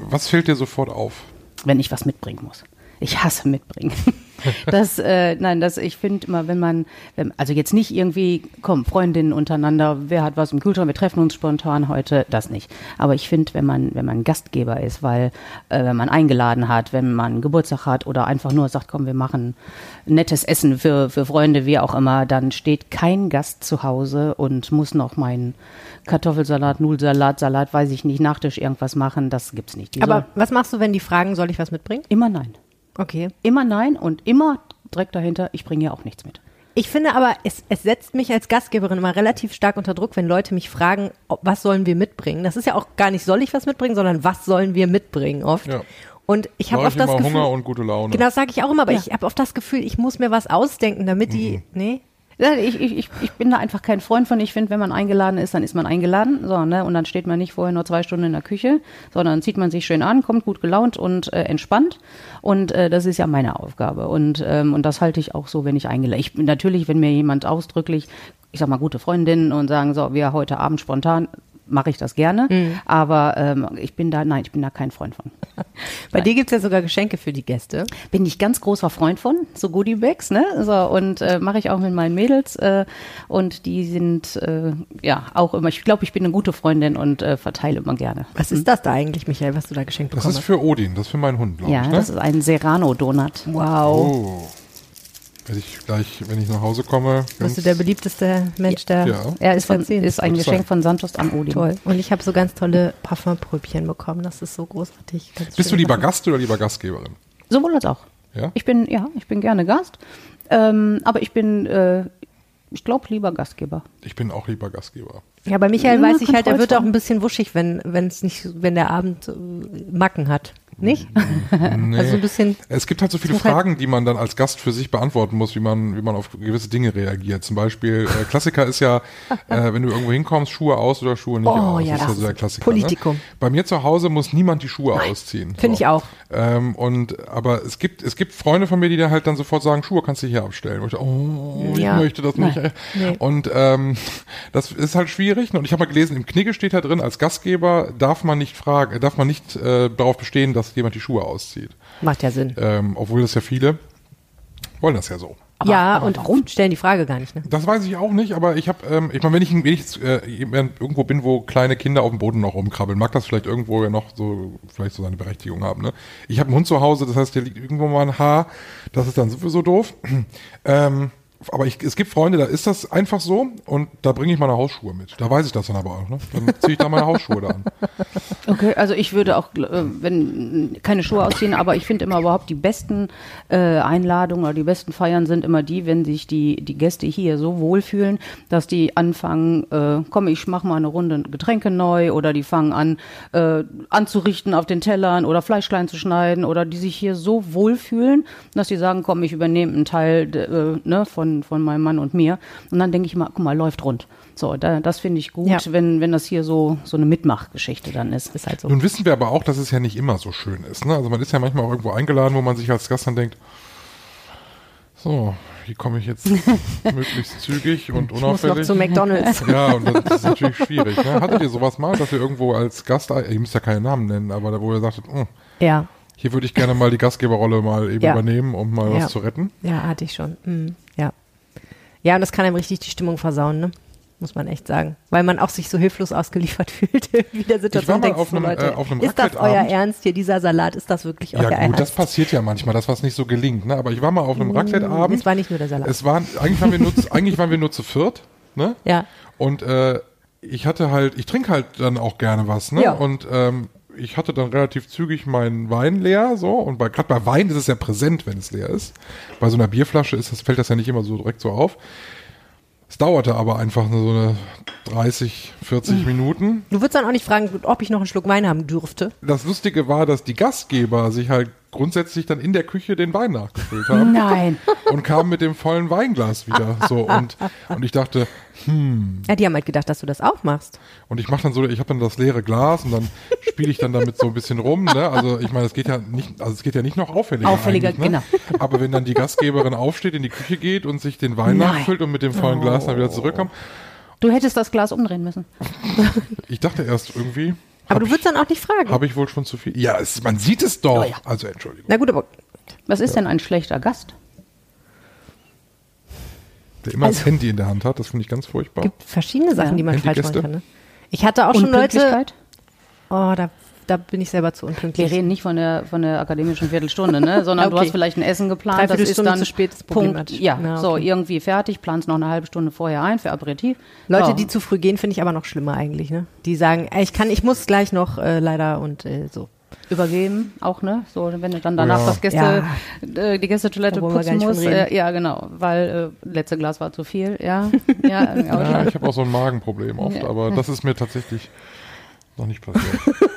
[0.10, 1.24] Was fällt dir sofort auf?
[1.66, 2.64] wenn ich was mitbringen muss.
[3.02, 3.92] Ich hasse mitbringen.
[4.66, 6.86] Das, äh, nein, das, ich finde immer, wenn man,
[7.16, 11.20] wenn, also jetzt nicht irgendwie, komm, Freundinnen untereinander, wer hat was im Kühlschrank, wir treffen
[11.20, 12.72] uns spontan heute, das nicht.
[12.98, 15.32] Aber ich finde, wenn man, wenn man Gastgeber ist, weil,
[15.70, 19.14] äh, wenn man eingeladen hat, wenn man Geburtstag hat oder einfach nur sagt, komm, wir
[19.14, 19.56] machen
[20.06, 24.72] nettes Essen für, für Freunde, wie auch immer, dann steht kein Gast zu Hause und
[24.72, 25.54] muss noch meinen
[26.06, 29.96] Kartoffelsalat, Nudelsalat, Salat, weiß ich nicht, Nachtisch irgendwas machen, das gibt's nicht.
[29.96, 32.04] Die Aber was machst du, wenn die fragen, soll ich was mitbringen?
[32.10, 32.54] immer nein.
[32.98, 33.30] Okay.
[33.44, 34.60] Immer nein und immer
[34.94, 36.40] direkt dahinter, ich bringe ja auch nichts mit.
[36.78, 40.28] Ich finde aber, es, es setzt mich als Gastgeberin immer relativ stark unter Druck, wenn
[40.28, 42.44] Leute mich fragen, was sollen wir mitbringen.
[42.44, 45.44] Das ist ja auch gar nicht, soll ich was mitbringen, sondern was sollen wir mitbringen
[45.44, 45.68] oft.
[45.68, 45.82] Ja.
[46.26, 48.12] Und ich habe oft das Gefühl, Hunger und gute Laune.
[48.12, 49.00] genau das sage ich auch immer, aber Ja.
[49.00, 52.02] ich habe oft das Gefühl, ich muss mir was ausdenken, damit die, nee.
[52.38, 54.40] Ich, ich, ich- bin da einfach kein Freund von.
[54.40, 56.40] Ich finde, wenn man eingeladen ist, dann ist man eingeladen.
[56.48, 56.84] So, ne?
[56.84, 58.82] Und dann steht man nicht vorher nur zwei Stunden in der Küche,
[59.14, 62.00] sondern zieht man sich schön an, kommt gut gelaunt und äh, entspannt.
[62.42, 64.08] Und äh, das ist ja meine Aufgabe.
[64.08, 67.12] Und, ähm, und das halte ich auch so, wenn ich eingeladen ich, Natürlich, wenn mir
[67.12, 68.08] jemand ausdrücklich,
[68.52, 71.28] ich sag mal, gute Freundinnen und sagen, so, wir heute Abend spontan,
[71.68, 72.48] mache ich das gerne.
[72.86, 75.32] Aber ähm, ich bin da, nein, ich bin da kein Freund von.
[76.12, 77.86] Bei dir gibt's ja sogar Geschenke für die Gäste.
[78.12, 80.46] bin ich ganz großer Freund von, so Goodie Bags, ne?
[80.64, 82.56] So, und äh, mache ich auch mit meinen Mädels.
[82.56, 82.86] Äh,
[83.28, 87.22] und die sind äh, ja auch immer, ich glaube, ich bin eine gute Freundin und
[87.22, 88.26] äh, verteile immer gerne.
[88.36, 90.96] Was ist das da eigentlich, Michael, was du da geschenkt Das bekommen ist für Odin,
[90.96, 91.88] das ist für meinen Hund, glaube Ja, ich.
[91.88, 91.96] Ne?
[91.96, 93.44] das ist ein Serrano-Donut.
[93.48, 93.98] Wow.
[93.98, 94.48] oh.
[95.46, 97.26] Werde ich gleich, wenn ich nach Hause komme.
[97.38, 99.34] Bist du der beliebteste Mensch der Ja.
[99.40, 100.66] Er ist, von, ist ein Geschenk sein.
[100.66, 101.54] von Santos an Odin.
[101.54, 101.76] Toll.
[101.86, 104.24] Und ich habe so ganz tolle Parfumpröbchen bekommen.
[104.24, 105.34] Das ist so großartig.
[105.36, 106.02] Ganz Bist du lieber Sachen.
[106.02, 107.14] Gast oder lieber Gastgeberin?
[107.50, 108.00] Sowohl als auch.
[108.34, 108.52] Ja?
[108.56, 110.00] Ich bin, ja, ich bin gerne Gast.
[110.50, 112.06] Ähm, aber ich bin, äh,
[112.72, 113.84] ich glaube, lieber Gastgeber.
[114.02, 115.22] Ich bin auch lieber Gastgeber.
[115.46, 118.08] Ja, bei Michael Ja, weiß ich halt, er wird auch ein bisschen wuschig, wenn wenn
[118.08, 119.32] es nicht, wenn der Abend äh,
[119.92, 120.54] Macken hat.
[120.78, 121.08] Nicht?
[121.52, 121.98] Nee.
[121.98, 122.56] Also so ein bisschen.
[122.68, 124.92] Es gibt halt so viele muss halt- Fragen, die man dann als Gast für sich
[124.92, 127.44] beantworten muss, wie man, wie man auf gewisse Dinge reagiert.
[127.46, 128.98] Zum Beispiel, äh, Klassiker ist ja,
[129.48, 131.84] äh, wenn du irgendwo hinkommst, Schuhe aus oder Schuhe nicht Oh, aus.
[131.86, 132.66] ja, das ist das ja so der Klassiker.
[132.66, 133.14] Politikum.
[133.16, 133.20] Ne?
[133.40, 135.56] Bei mir zu Hause muss niemand die Schuhe ausziehen.
[135.56, 136.04] Finde ich auch.
[136.32, 139.64] Ähm, und aber es gibt es gibt Freunde von mir, die dann halt dann sofort
[139.64, 140.82] sagen, Schuhe kannst du hier abstellen.
[140.82, 141.96] Und ich, oh, Ja.
[141.98, 142.60] ich möchte das nicht.
[142.96, 143.16] Nee.
[143.20, 143.96] Und ähm,
[144.52, 145.54] das ist halt schwierig.
[145.54, 148.58] Und ich habe mal gelesen, im Knigge steht da drin, als Gastgeber darf man nicht
[148.58, 151.72] fragen, darf man nicht äh, darauf bestehen, dass jemand die Schuhe auszieht.
[152.02, 152.56] Macht ja Sinn.
[152.58, 153.78] Ähm, obwohl das ja viele
[154.82, 155.36] wollen das ja so.
[155.66, 157.44] ja, und warum stellen die Frage gar nicht, ne?
[157.50, 160.04] Das weiß ich auch nicht, aber ich habe, ähm, ich meine, wenn ich, wenn ich
[160.04, 163.84] äh, irgendwo bin, wo kleine Kinder auf dem Boden noch rumkrabbeln, mag das vielleicht irgendwo
[163.84, 165.82] ja noch so, vielleicht so seine Berechtigung haben.
[165.82, 165.94] Ne?
[166.28, 168.48] Ich habe einen Hund zu Hause, das heißt, der liegt irgendwo mal ein Haar,
[168.92, 169.94] das ist dann sowieso doof.
[170.66, 171.12] ähm,
[171.52, 174.54] aber ich, es gibt Freunde, da ist das einfach so und da bringe ich meine
[174.54, 175.16] Hausschuhe mit.
[175.18, 176.10] Da weiß ich das dann aber auch.
[176.10, 176.18] Ne?
[176.34, 177.64] Dann ziehe ich da meine Hausschuhe da an.
[178.48, 182.48] Okay, also ich würde auch, äh, wenn keine Schuhe ausziehen, aber ich finde immer überhaupt
[182.50, 183.08] die besten
[183.50, 187.40] äh, Einladungen oder die besten Feiern sind immer die, wenn sich die die Gäste hier
[187.40, 188.20] so wohlfühlen,
[188.50, 192.72] dass die anfangen, äh, komm, ich mache mal eine Runde Getränke neu oder die fangen
[192.72, 192.98] an
[193.32, 197.54] äh, anzurichten auf den Tellern oder Fleisch klein zu schneiden oder die sich hier so
[197.54, 202.00] wohlfühlen, dass sie sagen, komm, ich übernehme einen Teil äh, ne, von von meinem Mann
[202.00, 202.40] und mir
[202.72, 204.08] und dann denke ich mal, guck mal, läuft rund.
[204.36, 205.60] So, da, das finde ich gut, Ja.
[205.68, 208.36] wenn wenn das hier so so eine Mitmachgeschichte dann ist.
[208.36, 208.68] Ist halt so.
[208.68, 210.86] Nun wissen wir aber auch, dass es ja nicht immer so schön ist.
[210.86, 210.96] Ne?
[210.96, 213.38] Also man ist ja manchmal auch irgendwo eingeladen, wo man sich als Gast dann denkt,
[214.96, 215.36] so,
[215.68, 216.28] wie komme ich jetzt
[216.84, 218.66] möglichst zügig und Ich muss noch unauffällig?
[218.66, 219.44] zu McDonalds.
[219.48, 220.98] Ja, und das ist natürlich schwierig.
[221.04, 221.22] Ne?
[221.22, 224.32] Hattet ihr sowas mal, dass ihr irgendwo als Gast, ihr müsst ja keine Namen nennen,
[224.32, 225.28] aber da, wo ihr sagtet, "Hm,
[225.60, 228.14] Ja, hier würde ich gerne mal die Gastgeberrolle mal eben Ja.
[228.14, 228.98] übernehmen, um mal Ja.
[229.06, 229.52] was zu retten?
[229.62, 230.38] ja, hatte ich schon.
[230.46, 230.76] Mhm.
[232.06, 232.12] Ja.
[232.12, 233.72] Ja, und das kann einem richtig die Stimmung versauen, ne?
[234.20, 234.96] Muss man echt sagen.
[235.10, 237.98] Weil man auch sich so hilflos ausgeliefert fühlt wie der Situation.
[238.00, 239.66] mal Denkst auf einem, Leute, äh, auf einem ist das euer.
[239.68, 240.76] Ernst hier, dieser Salat?
[240.78, 241.72] Ist das wirklich euer Ja Ernst?
[241.72, 243.66] gut, das passiert ja manchmal, dass was nicht so gelingt.
[243.66, 243.76] Ne?
[243.76, 245.20] Aber ich war mal auf einem Raclette-Abend.
[245.20, 245.88] Es war nicht nur der Salat.
[245.90, 248.22] Es waren, eigentlich waren wir nur, zu- eigentlich waren wir nur zu viert,
[248.56, 248.76] ne?
[248.86, 249.06] ja.
[249.38, 250.00] Und äh,
[250.42, 252.84] ich hatte halt, ich trinke halt dann auch gerne was, ne?
[252.84, 252.92] Ja.
[252.94, 253.68] Und ähm,
[253.98, 256.52] ich hatte dann relativ zügig meinen Wein leer, so.
[256.54, 258.94] Und bei, gerade bei Wein ist es ja präsent, wenn es leer ist.
[259.40, 261.78] Bei so einer Bierflasche ist das, fällt das ja nicht immer so direkt so auf.
[262.88, 264.36] Es dauerte aber einfach nur so eine
[264.86, 266.06] 30, 40 Mhm.
[266.06, 266.66] Minuten.
[266.70, 269.12] Du würdest dann auch nicht fragen, ob ich noch einen Schluck Wein haben dürfte.
[269.22, 273.32] Das Lustige war, dass die Gastgeber sich halt grundsätzlich dann in der Küche den Wein
[273.32, 274.14] nachgefüllt haben.
[274.14, 274.58] Nein.
[274.92, 276.78] und kamen mit dem vollen Weinglas wieder.
[276.90, 277.38] So und,
[277.70, 278.28] und ich dachte,
[279.28, 280.80] Ja, die haben halt gedacht, dass du das auch machst.
[281.10, 283.08] und ich mache dann so, ich habe dann das leere Glas und dann
[283.42, 284.86] spiele ich dann damit so ein bisschen rum.
[284.86, 285.10] Ne?
[285.10, 287.50] Also ich meine, es geht ja nicht, also es geht ja nicht noch auffälliger.
[287.50, 288.24] Auffälliger, ne?
[288.60, 291.76] Aber wenn dann die Gastgeberin aufsteht, in die Küche geht und sich den Wein Nein.
[291.76, 293.52] nachfüllt und mit dem vollen Glas dann wieder zurückkommt,
[294.22, 295.44] Du hättest das Glas umdrehen müssen.
[296.48, 297.54] ich dachte erst irgendwie.
[297.88, 298.90] Aber hab du ich- würdest dann auch nicht fragen.
[298.90, 299.78] Habe ich wohl schon zu viel?
[299.80, 301.06] Ja, es, man sieht es doch.
[301.26, 301.86] Also Entschuldigung.
[301.90, 302.26] Na gut, aber
[302.88, 304.14] Was ist denn ein schlechter Gast?
[306.86, 308.82] Der immer das Also- Handy in der Hand hat, das finde ich ganz furchtbar.
[308.84, 309.76] gibt verschiedene Sachen, Ja.
[309.78, 310.52] die man falsch machen kann.
[310.52, 310.62] Ne?
[311.10, 312.26] Ich hatte auch schon Leute.
[313.10, 313.50] Oh, da,
[313.88, 315.12] da bin ich selber zu Wir unpünktlich.
[315.12, 317.44] reden nicht von der, von der akademischen Viertelstunde, ne?
[317.46, 317.86] sondern du Okay.
[317.86, 320.94] hast vielleicht ein Essen geplant, das ist dann zu spät ist Punkt, ja, Na, so
[320.94, 321.08] okay.
[321.08, 323.78] irgendwie fertig, planst noch eine halbe Stunde vorher ein für Aperitif.
[324.08, 324.34] Leute, ja.
[324.34, 326.10] die zu früh gehen, finde ich aber noch schlimmer eigentlich.
[326.12, 326.26] Ne?
[326.46, 329.50] Die sagen, ey, ich kann, ich muss gleich noch äh, leider und äh, so.
[329.90, 331.04] übergeben, auch, ne?
[331.14, 332.06] So, wenn du dann danach Ja.
[332.08, 332.64] das Gäste,
[333.16, 334.64] äh, die Gästetoilette wir putzen musst.
[334.66, 337.70] Äh, ja, genau, weil äh, letzte Glas war zu viel, ja.
[338.04, 340.28] Ja, Ja, ich habe auch so ein Magenproblem oft, Ja.
[340.30, 341.50] aber das ist mir tatsächlich
[342.38, 343.00] noch nicht passiert.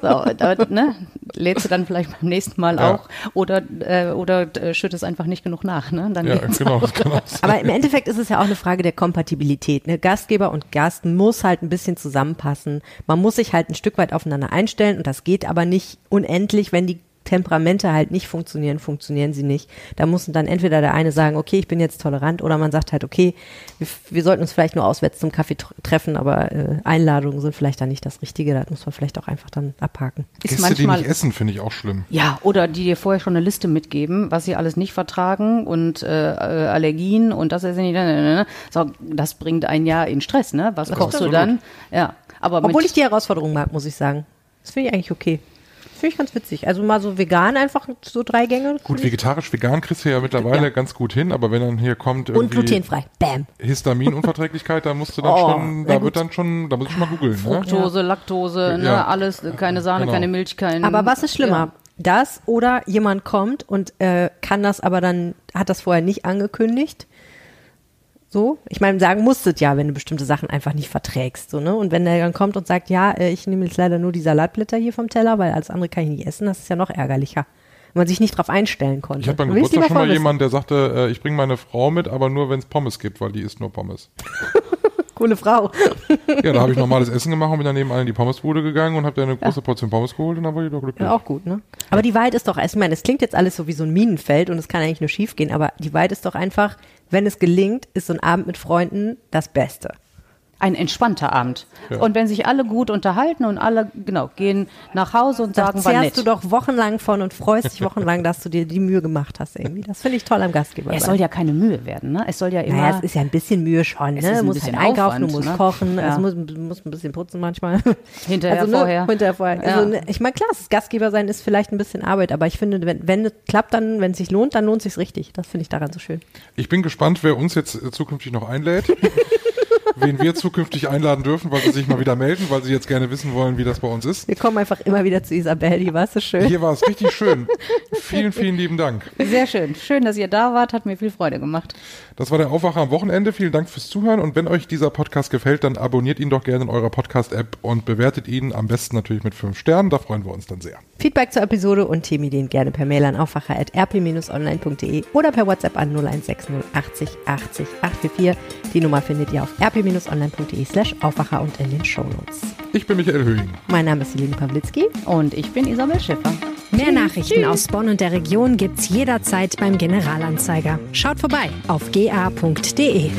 [0.00, 0.94] So, da, ne,
[1.34, 2.94] lädst du dann vielleicht beim nächsten Mal Ja.
[2.94, 5.90] auch oder, äh, oder äh, schüttest einfach nicht genug nach.
[5.92, 6.10] Ne?
[6.12, 6.80] Dann Ja, genau.
[6.86, 7.20] sein.
[7.42, 9.86] Aber im Endeffekt ist es ja auch eine Frage der Kompatibilität.
[9.86, 9.98] Ne?
[9.98, 12.82] Gastgeber und Gast muss halt ein bisschen zusammenpassen.
[13.06, 16.72] Man muss sich halt ein Stück weit aufeinander einstellen und das geht aber nicht unendlich,
[16.72, 19.68] wenn die Temperamente halt nicht funktionieren, funktionieren sie nicht.
[19.96, 22.92] Da muss dann entweder der eine sagen, okay, ich bin jetzt tolerant, oder man sagt
[22.92, 23.34] halt, okay,
[23.78, 27.54] wir, wir sollten uns vielleicht nur auswärts zum Kaffee tr- treffen, aber äh, Einladungen sind
[27.54, 28.54] vielleicht dann nicht das Richtige.
[28.54, 30.24] Da muss man vielleicht auch einfach dann abhaken.
[30.42, 32.04] Ist Gäste, die manchmal nicht essen, finde ich auch schlimm.
[32.08, 36.02] Ja, oder die dir vorher schon eine Liste mitgeben, was sie alles nicht vertragen und
[36.02, 37.94] äh, äh, Allergien und das ist nicht.
[38.70, 40.72] So, das bringt ein Jahr in Stress, ne?
[40.76, 41.58] Was kochst du dann?
[41.90, 44.24] Ja, aber Obwohl ich die Herausforderung mag, muss ich sagen.
[44.62, 45.40] Das finde ich eigentlich okay.
[45.98, 46.68] Das finde ich ganz witzig.
[46.68, 48.76] Also mal so vegan einfach so drei Gänge.
[48.84, 50.68] Gut, vegetarisch, vegan kriegst du ja mittlerweile Ja.
[50.70, 53.06] ganz gut hin, aber wenn dann hier kommt und glutenfrei.
[53.18, 53.46] Bam.
[53.58, 56.04] Histaminunverträglichkeit, da musst du dann Oh, schon, da gut.
[56.04, 57.32] wird dann schon, da muss ich mal googeln.
[57.32, 57.38] Ne?
[57.38, 59.06] Fructose, Laktose, ne, Ja.
[59.06, 60.12] alles, keine Sahne, Genau.
[60.12, 60.84] keine Milch, kein.
[60.84, 61.56] Aber was ist schlimmer?
[61.58, 61.72] Ja.
[62.00, 67.08] Das oder jemand kommt und äh, kann das aber dann, hat das vorher nicht angekündigt.
[68.30, 71.74] So, ich meine, sagen musstet ja, wenn du bestimmte Sachen einfach nicht verträgst, so, ne?
[71.74, 74.20] Und wenn der dann kommt und sagt, ja, äh, ich nehme jetzt leider nur die
[74.20, 76.90] Salatblätter hier vom Teller, weil alles andere kann ich nicht essen, das ist ja noch
[76.90, 77.46] ärgerlicher.
[77.94, 79.22] Wenn man sich nicht drauf einstellen konnte.
[79.22, 82.06] Ich hatte beim Geburtstag schon mal jemanden, der sagte, äh, ich bringe meine Frau mit,
[82.06, 84.10] aber nur wenn es Pommes gibt, weil die isst nur Pommes.
[85.18, 85.70] Coole Frau.
[86.44, 88.96] Ja, da habe ich normales Essen gemacht und bin dann nebenan in die Pommesbude gegangen
[88.96, 91.04] und habe dann eine große Portion Pommes geholt und dann war ich doch glücklich.
[91.04, 91.60] Ja, auch gut, ne?
[91.90, 93.82] Aber die Wahrheit ist doch, also ich meine, es klingt jetzt alles so wie so
[93.82, 96.76] ein Minenfeld und es kann eigentlich nur schief gehen, aber die Wahrheit ist doch einfach,
[97.10, 99.92] wenn es gelingt, ist so ein Abend mit Freunden das Beste.
[100.60, 101.66] Ein entspannter Abend.
[101.88, 101.98] Ja.
[101.98, 105.84] Und wenn sich alle gut unterhalten und alle, genau, gehen nach Hause und Da sagen,
[105.84, 106.16] war nett.
[106.16, 109.54] du doch wochenlang von und freust dich wochenlang, dass du dir die Mühe gemacht hast
[109.56, 109.82] irgendwie.
[109.82, 110.92] Das finde ich toll am Gastgeber.
[110.92, 112.24] es soll ja keine Mühe werden, ne?
[112.26, 112.76] Es soll ja immer.
[112.76, 114.30] naja, es ist ja ein bisschen Mühe schon, Es ne?
[114.32, 115.56] ist Du ein musst bisschen halt einkaufen, du musst ne?
[115.56, 116.08] kochen, Ja.
[116.08, 117.80] also musst, du musst ein bisschen putzen manchmal.
[118.26, 119.06] Hinterher, also, ne, vorher.
[119.06, 119.56] Hinterher, vorher.
[119.64, 119.76] Ja.
[119.76, 122.58] Also, ne, ich meine, klar, das Gastgeber sein ist vielleicht ein bisschen Arbeit, aber ich
[122.58, 125.32] finde, wenn, wenn es klappt, dann, wenn es sich lohnt, dann lohnt es sich richtig.
[125.34, 126.20] Das finde ich daran so schön.
[126.56, 128.86] Ich bin gespannt, wer uns jetzt äh, zukünftig noch einlädt.
[129.96, 133.10] wen wir zukünftig einladen dürfen, weil sie sich mal wieder melden, weil sie jetzt gerne
[133.10, 134.28] wissen wollen, wie das bei uns ist.
[134.28, 136.46] Wir kommen einfach immer wieder zu Isabel, die war so schön.
[136.46, 137.46] Hier war es richtig schön.
[137.92, 139.02] Vielen, vielen lieben Dank.
[139.18, 139.74] Sehr schön.
[139.74, 140.72] Schön, dass ihr da wart.
[140.72, 141.74] Hat mir viel Freude gemacht.
[142.16, 143.32] Das war der Aufwacher am Wochenende.
[143.32, 144.20] Vielen Dank fürs Zuhören.
[144.20, 147.84] Und wenn euch dieser Podcast gefällt, dann abonniert ihn doch gerne in eurer Podcast-App und
[147.84, 149.90] bewertet ihn am besten natürlich mit fünf Sternen.
[149.90, 150.78] Da freuen wir uns dann sehr.
[150.98, 156.54] Feedback zur Episode und Themenideen gerne per Mail an aufwacher.rp-online.de oder per WhatsApp an 0160
[156.72, 158.36] 80 80 844.
[158.74, 162.40] Die Nummer findet ihr auf rp-online.de slash aufwacher und in den Shownotes.
[162.72, 163.50] Ich bin Michael Höhing.
[163.68, 164.86] Mein Name ist Celine Pawlitzki.
[165.04, 166.32] Und ich bin Isabel Schiffer.
[166.70, 170.78] Mehr Nachrichten aus Bonn und der Region gibt's jederzeit beim Generalanzeiger.
[170.92, 173.10] Schaut vorbei auf ga.de.